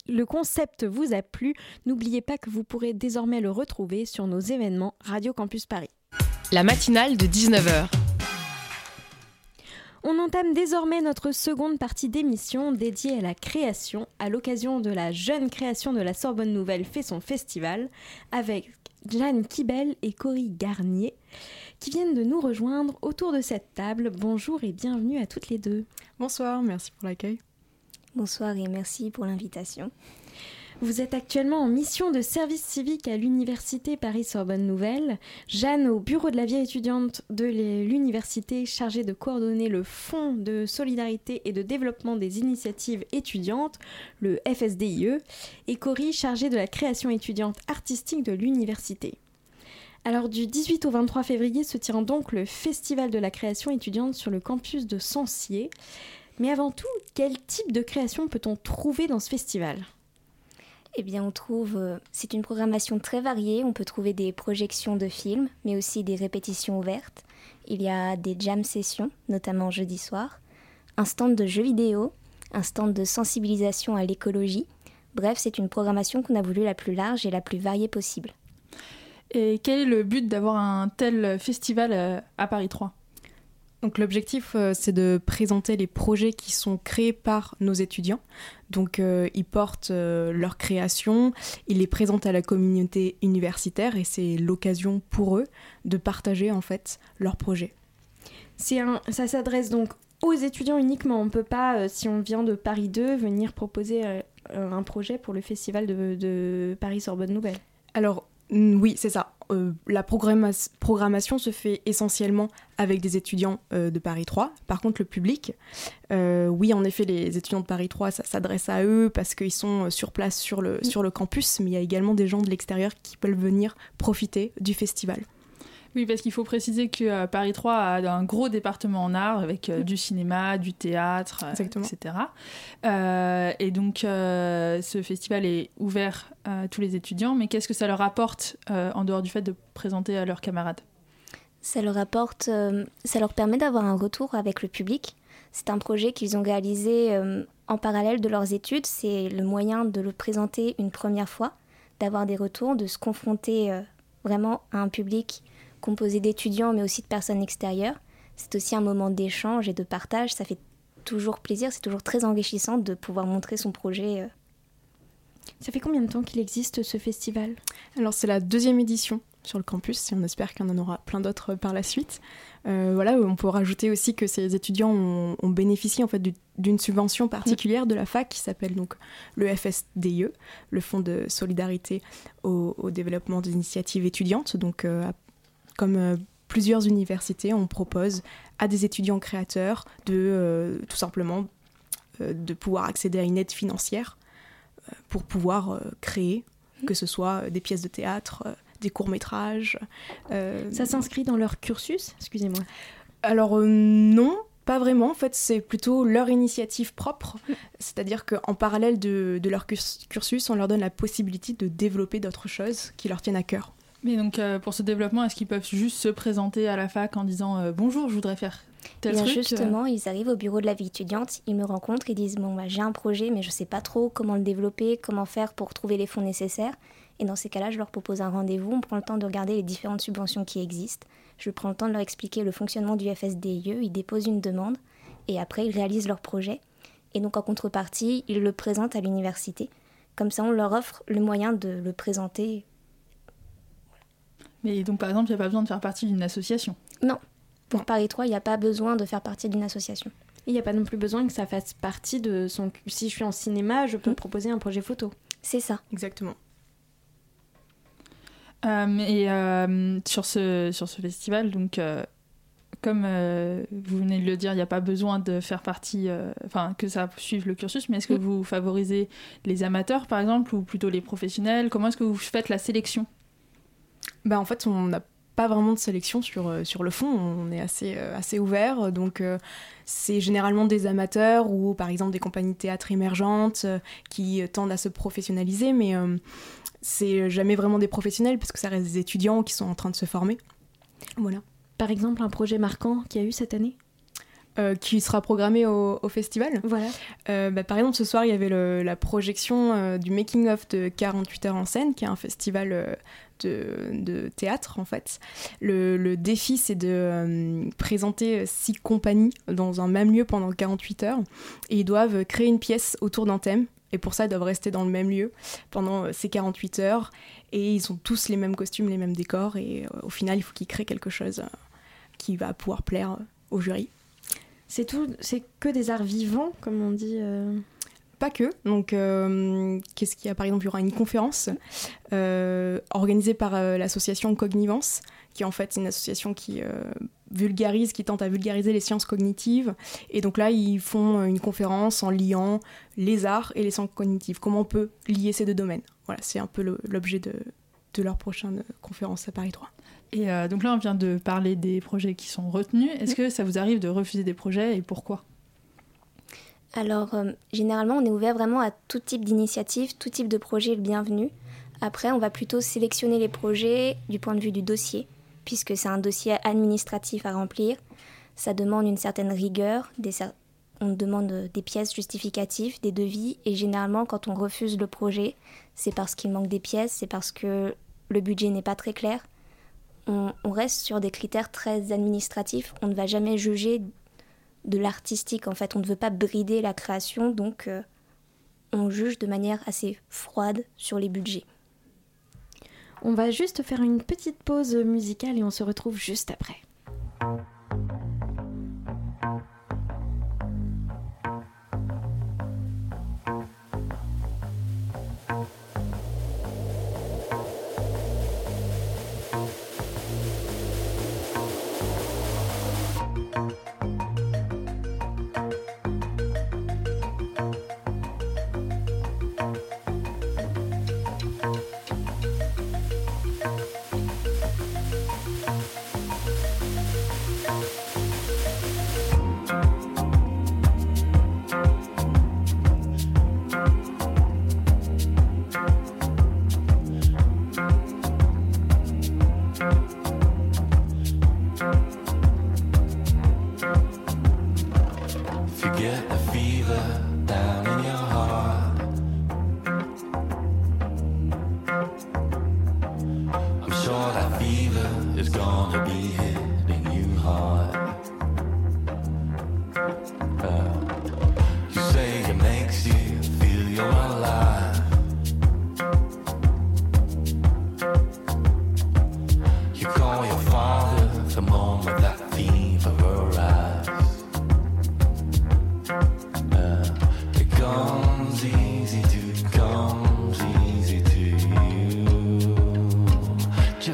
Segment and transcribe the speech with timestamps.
[0.09, 1.55] le concept vous a plu,
[1.87, 5.89] n'oubliez pas que vous pourrez désormais le retrouver sur nos événements Radio Campus Paris.
[6.53, 7.91] La matinale de 19h.
[10.05, 15.13] On entame désormais notre seconde partie d'émission dédiée à la création à l'occasion de la
[15.13, 17.89] jeune création de la Sorbonne Nouvelle fait son festival
[18.33, 18.71] avec
[19.11, 21.15] Jeanne Kibel et Cory Garnier
[21.81, 24.11] qui viennent de nous rejoindre autour de cette table.
[24.11, 25.85] Bonjour et bienvenue à toutes les deux.
[26.19, 27.39] Bonsoir, merci pour l'accueil.
[28.15, 29.91] Bonsoir et merci pour l'invitation.
[30.81, 35.19] Vous êtes actuellement en mission de service civique à l'Université Paris-Sorbonne Nouvelle.
[35.49, 40.67] Jeanne, au bureau de la vie étudiante de l'université, chargée de coordonner le Fonds de
[40.67, 43.81] solidarité et de développement des initiatives étudiantes,
[44.21, 45.19] le FSDIE,
[45.67, 49.15] et Cory, chargée de la création étudiante artistique de l'université.
[50.09, 54.15] Alors du 18 au 23 février se tient donc le Festival de la création étudiante
[54.15, 55.69] sur le campus de Sancier.
[56.39, 59.77] Mais avant tout, quel type de création peut-on trouver dans ce festival?
[60.97, 63.65] Eh bien, on trouve, euh, c'est une programmation très variée.
[63.65, 67.23] On peut trouver des projections de films, mais aussi des répétitions ouvertes.
[67.67, 70.41] Il y a des jam sessions, notamment jeudi soir,
[70.97, 72.15] un stand de jeux vidéo,
[72.55, 74.65] un stand de sensibilisation à l'écologie.
[75.15, 78.33] Bref, c'est une programmation qu'on a voulu la plus large et la plus variée possible.
[79.31, 82.95] Et quel est le but d'avoir un tel festival euh, à Paris 3
[83.81, 88.19] donc l'objectif, euh, c'est de présenter les projets qui sont créés par nos étudiants.
[88.71, 91.33] Donc euh, ils portent leur création,
[91.69, 95.47] ils les présentent à la communauté universitaire et c'est l'occasion pour eux
[95.85, 97.73] de partager en fait leurs projets.
[98.73, 101.21] Un, ça s'adresse donc aux étudiants uniquement.
[101.21, 104.03] On ne peut pas, si on vient de Paris 2, venir proposer
[104.53, 107.59] un projet pour le festival de, de Paris-Sorbonne Nouvelle.
[107.95, 109.33] Alors oui, c'est ça.
[109.51, 114.53] Euh, la programmation se fait essentiellement avec des étudiants euh, de Paris 3.
[114.67, 115.55] Par contre, le public,
[116.13, 119.53] euh, oui, en effet, les étudiants de Paris 3, ça s'adresse à eux parce qu'ils
[119.53, 122.43] sont sur place sur le, sur le campus, mais il y a également des gens
[122.43, 125.21] de l'extérieur qui peuvent venir profiter du festival.
[125.99, 129.41] Oui, parce qu'il faut préciser que euh, Paris 3 a un gros département en art
[129.41, 132.15] avec euh, du cinéma, du théâtre, euh, etc.
[133.59, 138.01] et donc, ce festival est ouvert à tous les étudiants, mais qu'est-ce que ça leur
[138.01, 140.83] apporte en dehors du fait de présenter à leurs camarades?
[141.63, 142.49] Ça leur apporte,
[143.05, 145.17] ça leur permet d'avoir un retour avec le public.
[145.51, 147.21] C'est un projet qu'ils ont réalisé
[147.67, 148.87] en parallèle de leurs études.
[148.87, 151.55] C'est le moyen de le présenter une première fois,
[151.99, 153.77] d'avoir des retours, de se confronter
[154.23, 155.43] vraiment à un public
[155.81, 158.01] composé d'étudiants mais aussi de personnes extérieures.
[158.37, 160.33] C'est aussi un moment d'échange et de partage.
[160.33, 160.59] Ça fait
[161.05, 164.23] toujours plaisir, c'est toujours très enrichissant de pouvoir montrer son projet.
[164.23, 164.27] Euh.
[165.61, 167.55] Ça fait combien de temps qu'il existe ce festival?
[167.97, 170.99] Alors c'est la deuxième édition sur le campus et on espère qu'il y en aura
[171.07, 172.21] plein d'autres par la suite.
[172.67, 176.23] Euh, voilà, on peut rajouter aussi que ces étudiants ont, bénéficié en fait
[176.59, 178.95] d'une subvention particulière de la fac qui s'appelle donc
[179.35, 180.27] le FSDIE,
[180.71, 182.03] le Fonds de solidarité
[182.43, 184.57] au, développement des initiatives étudiantes.
[184.57, 185.11] Donc euh,
[185.79, 186.17] comme euh,
[186.49, 188.23] plusieurs universités, on propose
[188.59, 191.47] à des étudiants créateurs de euh, tout simplement
[192.21, 194.19] euh, de pouvoir accéder à une aide financière
[195.09, 196.45] pour pouvoir créer,
[196.83, 196.87] mmh.
[196.87, 198.45] que ce soit des pièces de théâtre,
[198.81, 199.79] des courts-métrages.
[200.31, 202.61] Ça s'inscrit dans leur cursus Excusez-moi.
[203.23, 205.11] Alors non, pas vraiment.
[205.11, 207.37] En fait, c'est plutôt leur initiative propre.
[207.37, 207.53] Mmh.
[207.79, 212.49] C'est-à-dire qu'en parallèle de, de, leur cursus, on leur donne la possibilité de développer d'autres
[212.49, 213.75] choses qui leur tiennent à cœur.
[214.05, 217.17] Mais donc, euh, pour ce développement, est-ce qu'ils peuvent juste se présenter à la fac
[217.17, 218.65] en disant euh, bonjour, je voudrais faire
[219.01, 222.09] tel Bien truc Justement, ils arrivent au bureau de la vie étudiante, ils me rencontrent,
[222.09, 224.99] ils disent bon, bah, j'ai un projet, mais je sais pas trop comment le développer,
[224.99, 226.75] comment faire pour trouver les fonds nécessaires.
[227.19, 229.55] Et dans ces cas-là, je leur propose un rendez-vous, on prend le temps de regarder
[229.55, 231.09] les différentes subventions qui existent.
[231.37, 234.77] Je prends le temps de leur expliquer le fonctionnement du FSDIE, ils déposent une demande
[235.27, 236.61] et après ils réalisent leur projet.
[237.15, 239.71] Et donc en contrepartie, ils le présentent à l'université.
[240.15, 242.65] Comme ça, on leur offre le moyen de le présenter
[244.69, 247.19] mais donc, par exemple, il n'y a pas besoin de faire partie d'une association Non.
[247.69, 250.11] Pour Paris 3, il n'y a pas besoin de faire partie d'une association.
[250.47, 252.73] Il n'y a pas non plus besoin que ça fasse partie de son...
[252.87, 254.15] Si je suis en cinéma, je peux mm.
[254.15, 255.13] proposer un projet photo.
[255.43, 255.81] C'est ça.
[255.93, 256.35] Exactement.
[258.65, 262.03] Euh, et euh, sur, ce, sur ce festival, donc, euh,
[262.81, 263.03] comme
[263.71, 266.09] vous venez de le dire, il n'y a pas besoin de faire partie,
[266.45, 268.23] enfin, que ça suive le cursus, mais est-ce que mm.
[268.23, 269.09] vous favorisez
[269.45, 271.69] les amateurs, par exemple, ou plutôt les professionnels?
[271.69, 273.07] Comment est-ce que vous faites la sélection?
[274.25, 275.03] Bah, en fait, on n'a
[275.39, 278.91] pas vraiment de sélection sur, euh, sur le fond, on est assez, euh, assez ouvert.
[278.91, 279.39] Donc, euh,
[279.85, 283.65] c'est généralement des amateurs ou par exemple des compagnies de théâtre émergentes
[284.11, 285.95] qui tendent à se professionnaliser, mais
[286.83, 289.91] c'est jamais vraiment des professionnels parce que ça reste des étudiants qui sont en train
[289.91, 290.39] de se former.
[291.17, 291.39] Voilà.
[291.79, 293.77] Par exemple, un projet marquant qu'il y a eu cette année?
[294.81, 296.61] Qui sera programmé au, festival.
[296.65, 297.51] Voilà.
[297.51, 298.49] Bah, par exemple, ce soir, il y avait
[298.83, 302.99] la projection du Making of de 48 heures en scène, qui est un festival
[303.47, 305.21] de, théâtre en fait.
[305.61, 311.19] Le, défi c'est de euh, présenter six compagnies dans un même lieu pendant 48 heures
[311.71, 314.71] et ils doivent créer une pièce autour d'un thème et pour ça ils doivent rester
[314.71, 315.33] dans le même lieu
[315.71, 317.13] pendant euh, ces 48 heures
[317.53, 320.43] et ils ont tous les mêmes costumes, les mêmes décors et euh, au final il
[320.43, 321.43] faut qu'ils créent quelque chose
[322.19, 323.17] qui va pouvoir plaire
[323.51, 323.89] au jury.
[324.67, 327.19] C'est tout, c'est que des arts vivants comme on dit
[328.19, 328.51] pas que.
[328.65, 331.49] Donc, euh, qu'est-ce qu'il y a Par exemple, il y aura une conférence
[332.13, 335.01] euh, organisée par euh, l'association Cognivance,
[335.35, 336.63] qui est en fait une association qui
[337.31, 339.75] vulgarise, qui tente à vulgariser les sciences cognitives.
[340.11, 342.61] Et donc là, ils font une conférence en liant
[342.97, 344.41] les arts et les sciences cognitives.
[344.41, 345.83] Comment on peut lier ces deux domaines?
[346.07, 347.35] Voilà, c'est un peu l'objet de,
[347.95, 349.69] de, leur prochaine conférence à Paris 3.
[350.13, 352.91] Et donc là, on vient de parler des projets qui sont retenus.
[352.99, 355.23] Est-ce que ça vous arrive de refuser des projets et pourquoi?
[356.75, 360.75] Alors, euh, généralement, on est ouvert vraiment à tout type d'initiative, tout type de projet
[360.75, 361.31] le bienvenu.
[361.81, 365.07] Après, on va plutôt sélectionner les projets du point de vue du dossier,
[365.45, 367.77] puisque c'est un dossier administratif à remplir.
[368.37, 369.91] Ça demande une certaine rigueur,
[370.81, 375.35] on demande des pièces justificatives, des devis, et généralement quand on refuse le projet,
[375.75, 377.75] c'est parce qu'il manque des pièces, c'est parce que
[378.09, 379.25] le budget n'est pas très clair.
[380.07, 383.83] On, reste sur des critères très administratifs, on ne va jamais juger
[384.69, 387.83] de l'artistique en fait, on ne veut pas brider la création, donc euh,
[388.73, 391.45] on juge de manière assez froide sur les budgets.
[393.03, 396.57] On va juste faire une petite pause musicale et on se retrouve juste après.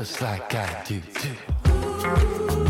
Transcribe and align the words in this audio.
just 0.05 0.21
like 0.21 0.55
I 0.55 0.85
do 0.85 1.01
too. 1.01 2.64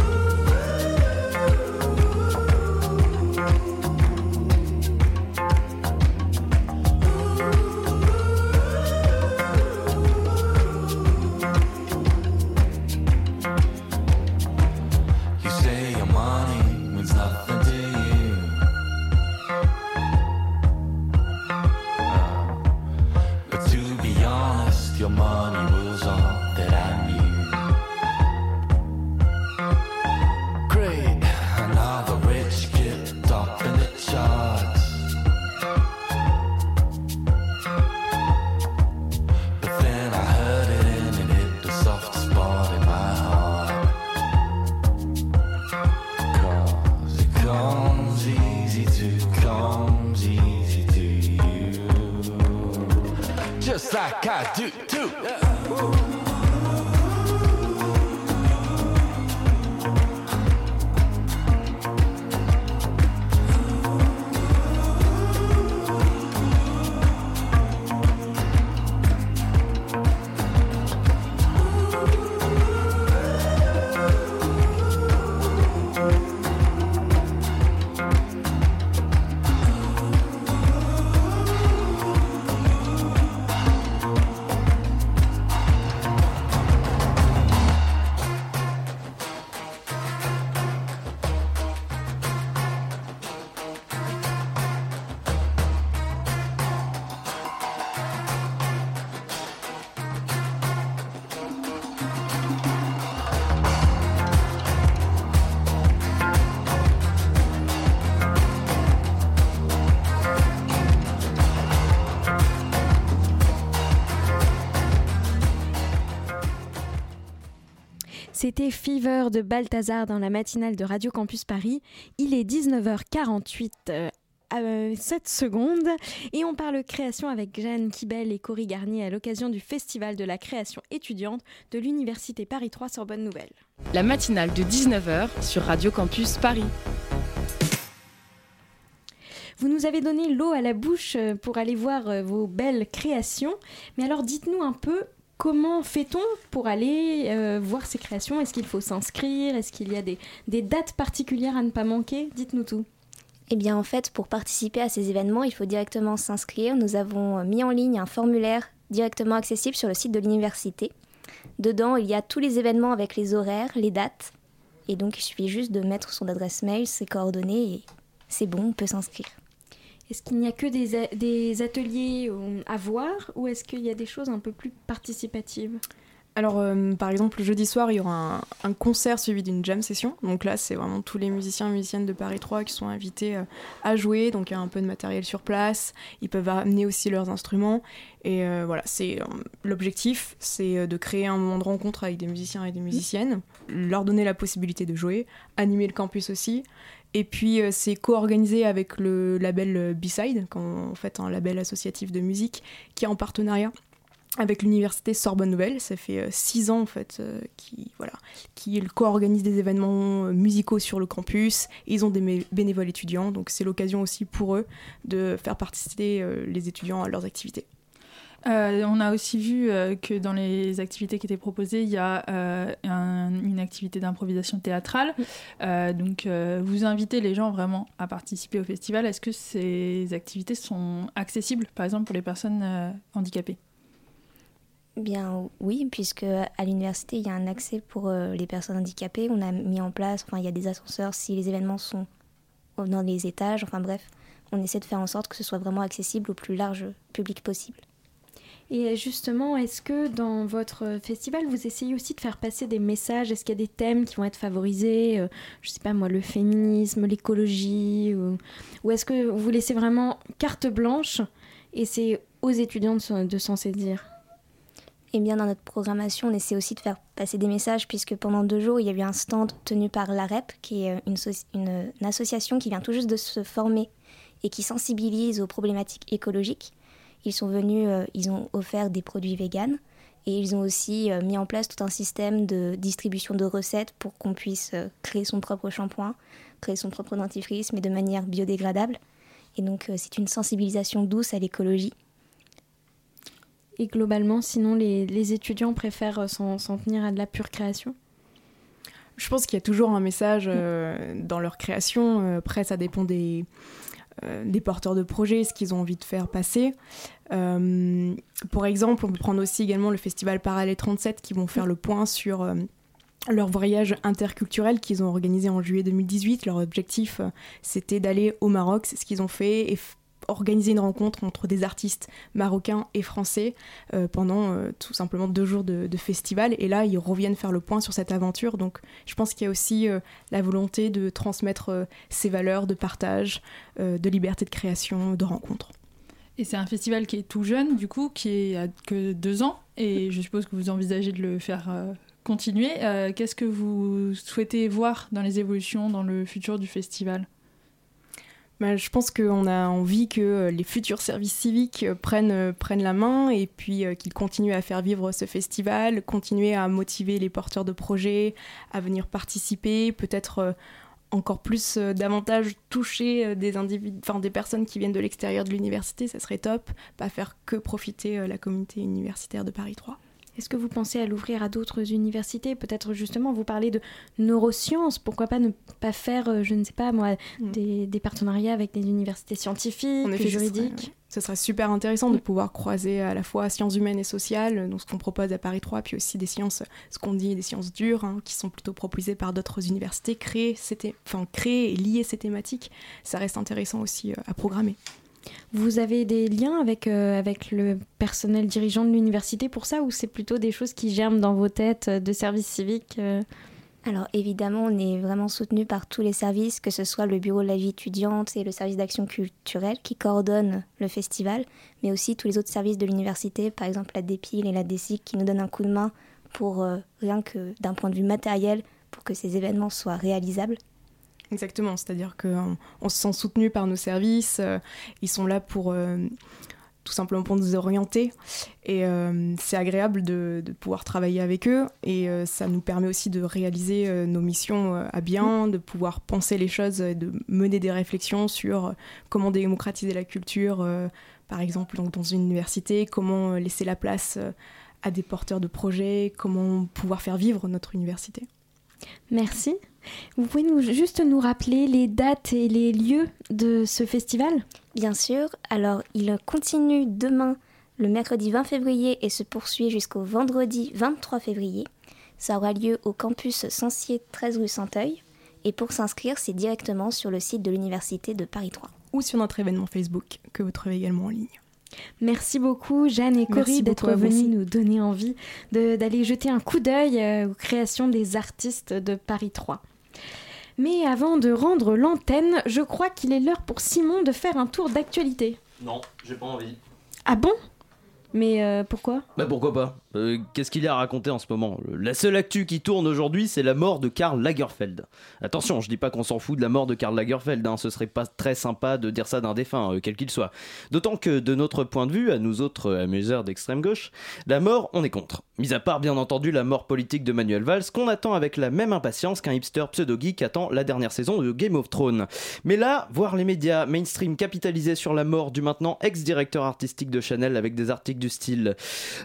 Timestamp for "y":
149.92-149.96, 162.06-162.14, 173.80-173.90, 177.96-178.00, 184.54-184.56, 221.88-221.96, 237.26-237.28, 240.44-240.48, 253.54-253.62, 268.86-268.90, 299.56-299.58, 329.44-329.48, 490.62-490.68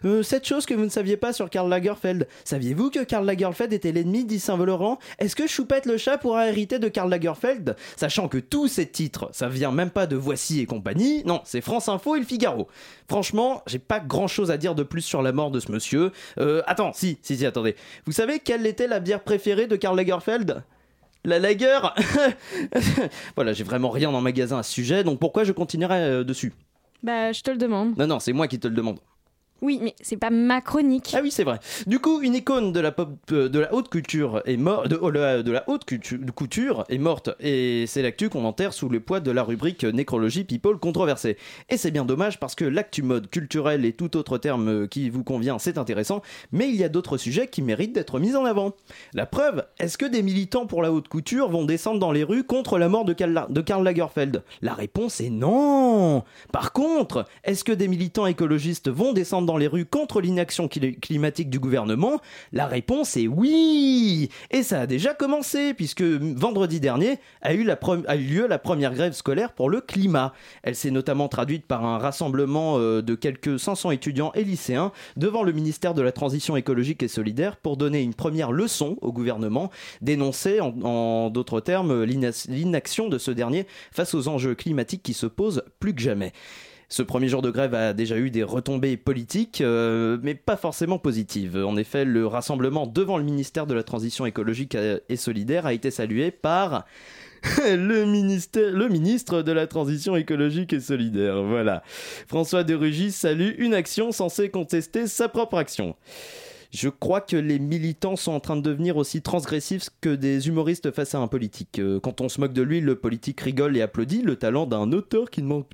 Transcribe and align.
euh, 0.06 0.22
Cette 0.22 0.48
chose 0.48 0.66
que 0.66 0.76
vous 0.80 0.86
ne 0.86 0.90
saviez 0.90 1.18
pas 1.18 1.34
sur 1.34 1.50
Karl 1.50 1.70
Lagerfeld. 1.70 2.28
Saviez-vous 2.44 2.90
que 2.90 3.04
Karl 3.04 3.26
Lagerfeld 3.26 3.72
était 3.74 3.92
l'ennemi 3.92 4.26
d'Yves 4.26 4.42
Saint-Laurent 4.42 4.98
Est-ce 5.20 5.36
que 5.36 5.48
Choupette 5.48 5.86
le 5.86 5.98
chat 5.98 6.18
pourra 6.18 6.48
hériter 6.48 6.80
de 6.80 6.88
Karl 6.88 7.10
Lagerfeld? 7.10 7.76
Sachant 7.96 8.28
que 8.28 8.38
tous 8.38 8.68
ces 8.68 8.88
titres, 8.88 9.30
ça 9.32 9.50
vient 9.50 9.72
même 9.72 9.90
pas 9.90 10.08
de 10.08 10.16
Voici 10.16 10.60
et 10.60 10.66
compagnie, 10.66 11.24
non, 11.26 11.42
c'est 11.46 11.62
France 11.62 11.90
Info 11.90 12.16
et 12.16 12.20
le 12.20 12.26
Figaro. 12.26 12.68
Franchement, 13.08 13.64
j'ai 13.68 13.80
pas 13.80 14.00
grand 14.00 14.28
chose 14.28 14.52
à 14.52 14.58
dire 14.58 14.76
de 14.76 14.84
plus 14.84 15.02
sur 15.02 15.22
la 15.22 15.32
mort 15.32 15.52
de 15.52 15.60
ce 15.60 15.72
monsieur. 15.72 16.12
Euh, 16.40 16.62
attends, 16.68 16.92
si, 16.94 17.18
si, 17.22 17.38
si, 17.38 17.46
attendez. 17.46 17.76
Vous 18.06 18.12
savez 18.12 18.40
quelle 18.40 18.66
était 18.66 18.88
la 18.88 19.00
bière 19.00 19.22
préférée 19.22 19.68
de 19.68 19.76
Karl 19.76 19.96
Lagerfeld? 19.96 20.64
La 21.26 21.40
Lager? 21.40 21.80
Voilà, 23.36 23.54
j'ai 23.54 23.64
vraiment 23.64 23.90
rien 23.90 24.12
dans 24.12 24.20
le 24.20 24.24
magasin 24.24 24.60
à 24.60 24.64
ce 24.64 24.72
sujet, 24.72 25.04
donc 25.04 25.20
pourquoi 25.20 25.44
je 25.44 25.52
continuerai 25.52 26.02
euh, 26.02 26.24
dessus? 26.24 26.54
Bah, 27.04 27.32
je 27.32 27.42
te 27.42 27.52
le 27.52 27.58
demande. 27.58 27.98
Non, 27.98 28.08
non, 28.08 28.20
c'est 28.20 28.34
moi 28.34 28.48
qui 28.48 28.60
te 28.60 28.68
le 28.68 28.74
demande. 28.74 29.00
Oui, 29.62 29.80
mais 29.82 29.96
c'est 30.02 30.18
pas 30.18 30.30
ma 30.30 30.62
chronique. 30.62 31.14
Ah 31.16 31.20
oui, 31.22 31.32
c'est 31.32 31.44
vrai. 31.44 31.60
Du 31.86 32.00
coup, 32.00 32.22
une 32.22 32.36
icône 32.36 32.72
de 32.72 32.80
la 32.80 32.96
euh, 33.32 33.66
haute 33.72 33.90
culture 33.90 34.42
est 34.46 34.58
morte, 34.58 34.88
de, 34.88 35.52
la 35.52 35.64
haute 35.68 35.86
couture, 36.36 36.86
est 36.90 36.98
morte, 36.98 37.30
et 37.40 37.86
c'est 37.88 38.02
l'actu 38.02 38.30
qu'on 38.30 38.46
enterre 38.46 38.74
sous 38.74 38.90
le 38.90 39.00
poids 39.00 39.20
de 39.20 39.32
la 39.32 39.44
rubrique 39.44 39.84
nécrologie 39.84 40.44
people 40.44 40.78
controversée. 40.78 41.38
Et 41.70 41.78
c'est 41.78 41.92
bien 41.92 42.06
dommage 42.06 42.40
parce 42.40 42.56
que 42.56 42.66
l'actu 42.66 43.04
mode 43.04 43.30
culturel 43.30 43.86
et 43.86 43.94
tout 43.94 44.16
autre 44.16 44.38
terme 44.38 44.88
qui 44.88 45.10
vous 45.10 45.24
convient, 45.24 45.60
c'est 45.60 45.78
intéressant, 45.78 46.22
mais 46.52 46.70
il 46.70 46.76
y 46.76 46.84
a 46.84 46.90
d'autres 46.90 47.18
sujets 47.18 47.48
qui 47.48 47.62
méritent 47.62 47.94
d'être 47.94 48.20
mis 48.20 48.36
en 48.36 48.46
avant. 48.46 48.74
La 49.14 49.26
preuve, 49.26 49.66
est-ce 49.80 49.98
que 49.98 50.06
des 50.06 50.22
militants 50.22 50.68
pour 50.68 50.82
la 50.82 50.92
haute 50.92 51.08
couture 51.08 51.50
vont 51.50 51.66
descendre 51.66 52.00
dans 52.00 52.12
les 52.12 52.24
rues 52.24 52.44
contre 52.44 52.78
la 52.78 52.90
mort 52.90 53.06
de 53.06 53.14
Karl, 53.14 53.48
de 53.50 53.62
Karl 53.62 53.84
Lagerfeld? 53.84 54.44
La 54.62 54.74
réponse 54.74 55.20
est 55.22 55.30
non. 55.30 56.24
Par 56.52 56.72
contre, 56.72 57.26
est-ce 57.44 57.64
que 57.64 57.72
des 57.72 57.88
militants 57.88 58.26
écologistes 58.26 58.90
vont 58.90 59.14
descendre 59.14 59.49
dans 59.50 59.58
les 59.58 59.66
rues 59.66 59.86
contre 59.86 60.22
l'inaction 60.22 60.68
climatique 60.68 61.50
du 61.50 61.58
gouvernement 61.58 62.22
La 62.54 62.68
réponse 62.68 63.18
est 63.18 63.28
oui 63.28 64.30
Et 64.52 64.62
ça 64.62 64.82
a 64.82 64.86
déjà 64.86 65.16
commencé, 65.16 65.74
puisque 65.74 66.04
vendredi 66.04 66.80
dernier 66.80 67.18
a 67.42 67.56
eu, 67.56 67.64
lieu 67.64 68.46
la 68.46 68.60
première 68.60 68.94
grève 68.94 69.14
scolaire 69.14 69.54
pour 69.54 69.72
le 69.72 69.82
climat. 69.82 70.34
Elle 70.62 70.76
s'est 70.76 70.92
notamment 70.92 71.30
traduite 71.30 71.66
par 71.66 71.84
un 71.84 71.98
rassemblement 71.98 72.78
euh, 72.78 73.02
de 73.02 73.16
quelques 73.16 73.60
500 73.60 73.90
étudiants 73.90 74.32
et 74.36 74.44
lycéens 74.44 74.92
devant 75.18 75.42
le 75.42 75.52
ministère 75.52 75.96
de 75.96 76.04
la 76.04 76.12
Transition 76.12 76.56
écologique 76.56 77.02
et 77.02 77.08
solidaire 77.08 77.58
pour 77.58 77.76
donner 77.76 78.04
une 78.04 78.14
première 78.14 78.52
leçon 78.52 79.00
au 79.02 79.12
gouvernement, 79.12 79.72
dénoncer 80.02 80.60
en 80.62 81.32
d'autres 81.32 81.60
termes 81.60 82.04
l'inaction 82.04 83.10
de 83.10 83.18
ce 83.18 83.32
dernier 83.32 83.66
face 83.92 84.14
aux 84.14 84.28
enjeux 84.28 84.54
climatiques 84.54 85.02
qui 85.02 85.14
se 85.16 85.26
posent 85.26 85.64
plus 85.80 85.96
que 85.96 86.02
jamais. 86.02 86.34
Ce 86.92 87.04
premier 87.04 87.28
jour 87.28 87.44
de 87.44 87.52
grève 87.52 87.76
a 87.76 87.94
déjà 87.94 88.18
eu 88.18 88.32
des 88.32 88.42
retombées 88.42 88.98
politiques, 88.98 89.62
euh, 89.62 90.18
mais 90.24 90.34
pas 90.34 90.58
forcément 90.58 90.98
positives. 90.98 91.56
En 91.56 91.78
effet, 91.78 92.04
le 92.04 92.26
rassemblement 92.26 92.88
devant 92.88 93.20
le 93.20 93.24
ministère 93.24 93.68
de 93.68 93.76
la 93.76 93.84
Transition 93.84 94.26
écologique 94.26 94.76
et 95.08 95.16
solidaire 95.16 95.68
a 95.68 95.74
été 95.74 95.92
salué 95.92 96.32
par 96.32 96.86
le, 97.64 98.06
le 98.06 98.88
ministre 98.90 99.44
de 99.44 99.52
la 99.52 99.68
Transition 99.68 100.16
écologique 100.16 100.74
et 100.74 100.80
solidaire. 100.80 101.44
Voilà. 101.44 101.84
François 102.28 102.64
de 102.64 102.74
Rugy 102.74 103.12
salue 103.12 103.52
une 103.60 103.76
action 103.76 104.12
censée 104.12 104.50
contester 104.50 105.06
sa 105.06 105.30
propre 105.30 105.60
action. 105.60 105.96
Je 106.72 106.90
crois 106.90 107.20
que 107.20 107.36
les 107.36 107.58
militants 107.58 108.16
sont 108.16 108.32
en 108.32 108.40
train 108.40 108.56
de 108.56 108.62
devenir 108.62 108.98
aussi 108.98 109.24
transgressifs 109.24 109.90
que 110.02 110.10
des 110.10 110.48
humoristes 110.48 110.92
face 110.92 111.16
à 111.16 111.20
un 111.20 111.28
politique. 111.28 111.80
Euh, 111.80 112.00
quand 112.00 112.22
on 112.22 112.30
se 112.30 112.40
moque 112.40 112.54
de 112.54 112.62
lui, 112.62 112.80
le 112.80 112.96
politique 112.96 113.42
rigole 113.42 113.76
et 113.76 113.82
applaudit 113.82 114.22
le 114.22 114.36
talent 114.36 114.68
d'un 114.68 114.92
auteur 114.92 115.32
qui 115.32 115.42
ne 115.42 115.48
manque 115.48 115.66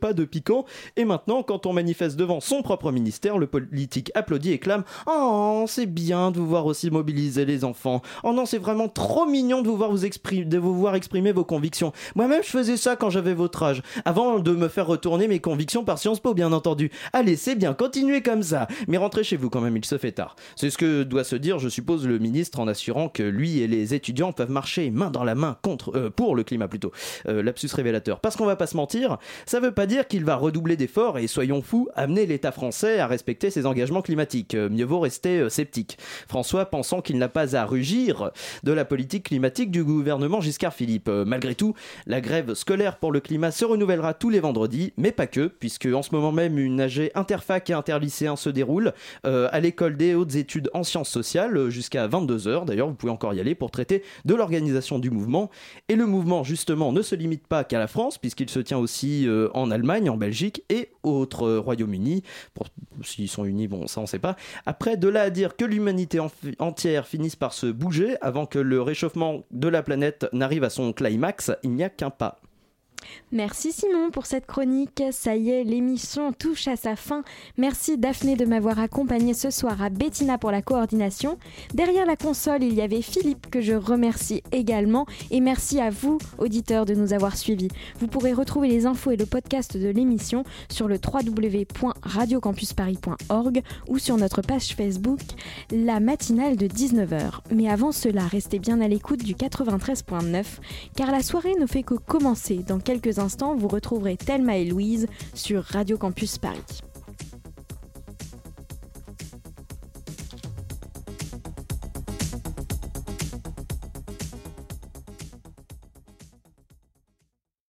pas 0.00 0.12
de 0.12 0.24
piquant. 0.26 0.66
Et 0.96 1.06
maintenant, 1.06 1.42
quand 1.42 1.64
on 1.64 1.72
manifeste 1.72 2.16
devant 2.16 2.40
son 2.40 2.60
propre 2.60 2.92
ministère, 2.92 3.38
le 3.38 3.46
politique 3.46 4.12
applaudit 4.14 4.52
et 4.52 4.58
clame 4.58 4.84
Oh, 5.06 5.64
c'est 5.66 5.86
bien 5.86 6.30
de 6.30 6.38
vous 6.38 6.46
voir 6.46 6.66
aussi 6.66 6.90
mobiliser 6.90 7.46
les 7.46 7.64
enfants. 7.64 8.02
Oh 8.22 8.34
non, 8.34 8.44
c'est 8.44 8.58
vraiment 8.58 8.88
trop 8.88 9.24
mignon 9.24 9.62
de 9.62 9.68
vous 9.68 9.78
voir 9.78 9.90
vous 9.90 10.04
exprimer, 10.04 10.44
de 10.44 10.58
vous 10.58 10.74
voir 10.74 10.94
exprimer 10.94 11.32
vos 11.32 11.44
convictions. 11.44 11.94
Moi-même, 12.16 12.42
je 12.42 12.50
faisais 12.50 12.76
ça 12.76 12.96
quand 12.96 13.08
j'avais 13.08 13.32
votre 13.32 13.62
âge, 13.62 13.82
avant 14.04 14.38
de 14.40 14.52
me 14.52 14.68
faire 14.68 14.86
retourner 14.86 15.26
mes 15.26 15.40
convictions 15.40 15.84
par 15.84 15.98
Sciences 15.98 16.20
Po, 16.20 16.34
bien 16.34 16.52
entendu. 16.52 16.90
Allez, 17.14 17.36
c'est 17.36 17.54
bien, 17.54 17.72
continuez 17.72 18.20
comme 18.20 18.42
ça. 18.42 18.68
Mais 18.88 18.98
rentrez 18.98 19.24
chez 19.24 19.38
vous 19.38 19.48
quand 19.48 19.62
même, 19.62 19.78
il 19.78 19.84
se 19.86 19.96
fait 19.96 20.12
tard. 20.12 20.33
C'est 20.56 20.70
ce 20.70 20.78
que 20.78 21.02
doit 21.02 21.24
se 21.24 21.36
dire, 21.36 21.58
je 21.58 21.68
suppose, 21.68 22.06
le 22.06 22.18
ministre 22.18 22.60
en 22.60 22.68
assurant 22.68 23.08
que 23.08 23.22
lui 23.22 23.60
et 23.60 23.66
les 23.66 23.94
étudiants 23.94 24.32
peuvent 24.32 24.50
marcher 24.50 24.90
main 24.90 25.10
dans 25.10 25.24
la 25.24 25.34
main 25.34 25.56
contre, 25.62 25.96
euh, 25.96 26.10
pour 26.10 26.36
le 26.36 26.44
climat 26.44 26.68
plutôt. 26.68 26.92
Euh, 27.26 27.42
lapsus 27.42 27.68
révélateur. 27.72 28.20
Parce 28.20 28.36
qu'on 28.36 28.46
va 28.46 28.56
pas 28.56 28.66
se 28.66 28.76
mentir, 28.76 29.18
ça 29.46 29.60
veut 29.60 29.72
pas 29.72 29.86
dire 29.86 30.06
qu'il 30.06 30.24
va 30.24 30.36
redoubler 30.36 30.76
d'efforts 30.76 31.18
et 31.18 31.26
soyons 31.26 31.62
fous, 31.62 31.88
amener 31.94 32.26
l'État 32.26 32.52
français 32.52 33.00
à 33.00 33.06
respecter 33.06 33.50
ses 33.50 33.66
engagements 33.66 34.02
climatiques. 34.02 34.54
Euh, 34.54 34.68
mieux 34.68 34.84
vaut 34.84 35.00
rester 35.00 35.48
sceptique. 35.50 35.98
François 36.28 36.66
pensant 36.66 37.00
qu'il 37.00 37.18
n'a 37.18 37.28
pas 37.28 37.56
à 37.56 37.64
rugir 37.64 38.30
de 38.62 38.72
la 38.72 38.84
politique 38.84 39.24
climatique 39.24 39.70
du 39.70 39.84
gouvernement 39.84 40.40
Giscard 40.40 40.74
Philippe. 40.74 41.08
malgré 41.08 41.54
tout, 41.54 41.74
la 42.06 42.20
grève 42.20 42.54
scolaire 42.54 42.96
pour 42.96 43.12
le 43.12 43.20
climat 43.20 43.50
se 43.50 43.64
renouvellera 43.64 44.14
tous 44.14 44.30
les 44.30 44.40
vendredis, 44.40 44.92
mais 44.96 45.12
pas 45.12 45.26
que, 45.26 45.46
puisque 45.46 45.86
en 45.86 46.02
ce 46.02 46.14
moment 46.14 46.32
même 46.32 46.58
une 46.58 46.80
AG 46.80 47.10
interfac 47.14 47.70
et 47.70 47.72
interlycéen 47.72 48.36
se 48.36 48.50
déroule 48.50 48.92
à 49.24 49.60
l'école 49.60 49.96
des 49.96 50.14
études 50.24 50.70
en 50.74 50.82
sciences 50.82 51.08
sociales 51.08 51.56
euh, 51.56 51.70
jusqu'à 51.70 52.06
22h. 52.08 52.64
D'ailleurs, 52.64 52.88
vous 52.88 52.94
pouvez 52.94 53.12
encore 53.12 53.34
y 53.34 53.40
aller 53.40 53.54
pour 53.54 53.70
traiter 53.70 54.02
de 54.24 54.34
l'organisation 54.34 54.98
du 54.98 55.10
mouvement. 55.10 55.50
Et 55.88 55.96
le 55.96 56.06
mouvement, 56.06 56.44
justement, 56.44 56.92
ne 56.92 57.02
se 57.02 57.14
limite 57.14 57.46
pas 57.46 57.64
qu'à 57.64 57.78
la 57.78 57.86
France, 57.86 58.18
puisqu'il 58.18 58.48
se 58.50 58.60
tient 58.60 58.78
aussi 58.78 59.26
euh, 59.26 59.48
en 59.54 59.70
Allemagne, 59.70 60.10
en 60.10 60.16
Belgique 60.16 60.62
et 60.68 60.90
autres 61.02 61.46
euh, 61.46 61.60
Royaume-Uni. 61.60 62.22
S'ils 63.02 63.28
sont 63.28 63.44
unis, 63.44 63.68
bon, 63.68 63.86
ça 63.86 64.00
on 64.00 64.06
sait 64.06 64.18
pas. 64.18 64.36
Après, 64.66 64.96
de 64.96 65.08
là 65.08 65.22
à 65.22 65.30
dire 65.30 65.56
que 65.56 65.64
l'humanité 65.64 66.20
entière 66.58 67.06
finisse 67.06 67.36
par 67.36 67.52
se 67.52 67.66
bouger 67.66 68.16
avant 68.20 68.46
que 68.46 68.58
le 68.58 68.80
réchauffement 68.80 69.44
de 69.50 69.68
la 69.68 69.82
planète 69.82 70.26
n'arrive 70.32 70.64
à 70.64 70.70
son 70.70 70.92
climax, 70.92 71.52
il 71.62 71.70
n'y 71.70 71.84
a 71.84 71.90
qu'un 71.90 72.10
pas. 72.10 72.40
Merci 73.34 73.72
Simon 73.72 74.10
pour 74.10 74.24
cette 74.24 74.46
chronique. 74.46 75.02
Ça 75.10 75.36
y 75.36 75.50
est, 75.50 75.64
l'émission 75.64 76.32
touche 76.32 76.66
à 76.68 76.76
sa 76.76 76.96
fin. 76.96 77.22
Merci 77.58 77.98
Daphné 77.98 78.36
de 78.36 78.46
m'avoir 78.46 78.78
accompagné 78.78 79.34
ce 79.34 79.50
soir 79.50 79.82
à 79.82 79.90
Bettina 79.90 80.38
pour 80.38 80.50
la 80.50 80.62
coordination. 80.62 81.36
Derrière 81.74 82.06
la 82.06 82.16
console, 82.16 82.62
il 82.62 82.72
y 82.74 82.80
avait 82.80 83.02
Philippe 83.02 83.50
que 83.50 83.60
je 83.60 83.74
remercie 83.74 84.42
également. 84.52 85.04
Et 85.30 85.40
merci 85.40 85.78
à 85.80 85.90
vous, 85.90 86.16
auditeurs, 86.38 86.86
de 86.86 86.94
nous 86.94 87.12
avoir 87.12 87.36
suivis. 87.36 87.68
Vous 87.98 88.06
pourrez 88.06 88.32
retrouver 88.32 88.68
les 88.68 88.86
infos 88.86 89.10
et 89.10 89.16
le 89.16 89.26
podcast 89.26 89.76
de 89.76 89.88
l'émission 89.88 90.44
sur 90.70 90.88
le 90.88 90.96
www.radiocampusparis.org 90.96 93.62
ou 93.88 93.98
sur 93.98 94.16
notre 94.16 94.40
page 94.40 94.74
Facebook, 94.76 95.20
la 95.70 96.00
matinale 96.00 96.56
de 96.56 96.66
19h. 96.66 97.40
Mais 97.50 97.68
avant 97.68 97.92
cela, 97.92 98.26
restez 98.26 98.58
bien 98.58 98.80
à 98.80 98.88
l'écoute 98.88 99.22
du 99.24 99.34
93.9 99.34 100.44
car 100.96 101.10
la 101.10 101.22
soirée 101.22 101.52
ne 101.60 101.66
fait 101.66 101.82
que 101.82 101.92
commencer 101.94 102.60
dans 102.66 102.78
quelques 102.78 102.94
quelques 102.94 103.18
instants, 103.24 103.56
vous 103.56 103.68
retrouverez 103.68 104.16
Thelma 104.16 104.56
et 104.58 104.64
Louise 104.64 105.06
sur 105.34 105.64
Radio 105.64 105.98
Campus 105.98 106.38
Paris. 106.38 106.82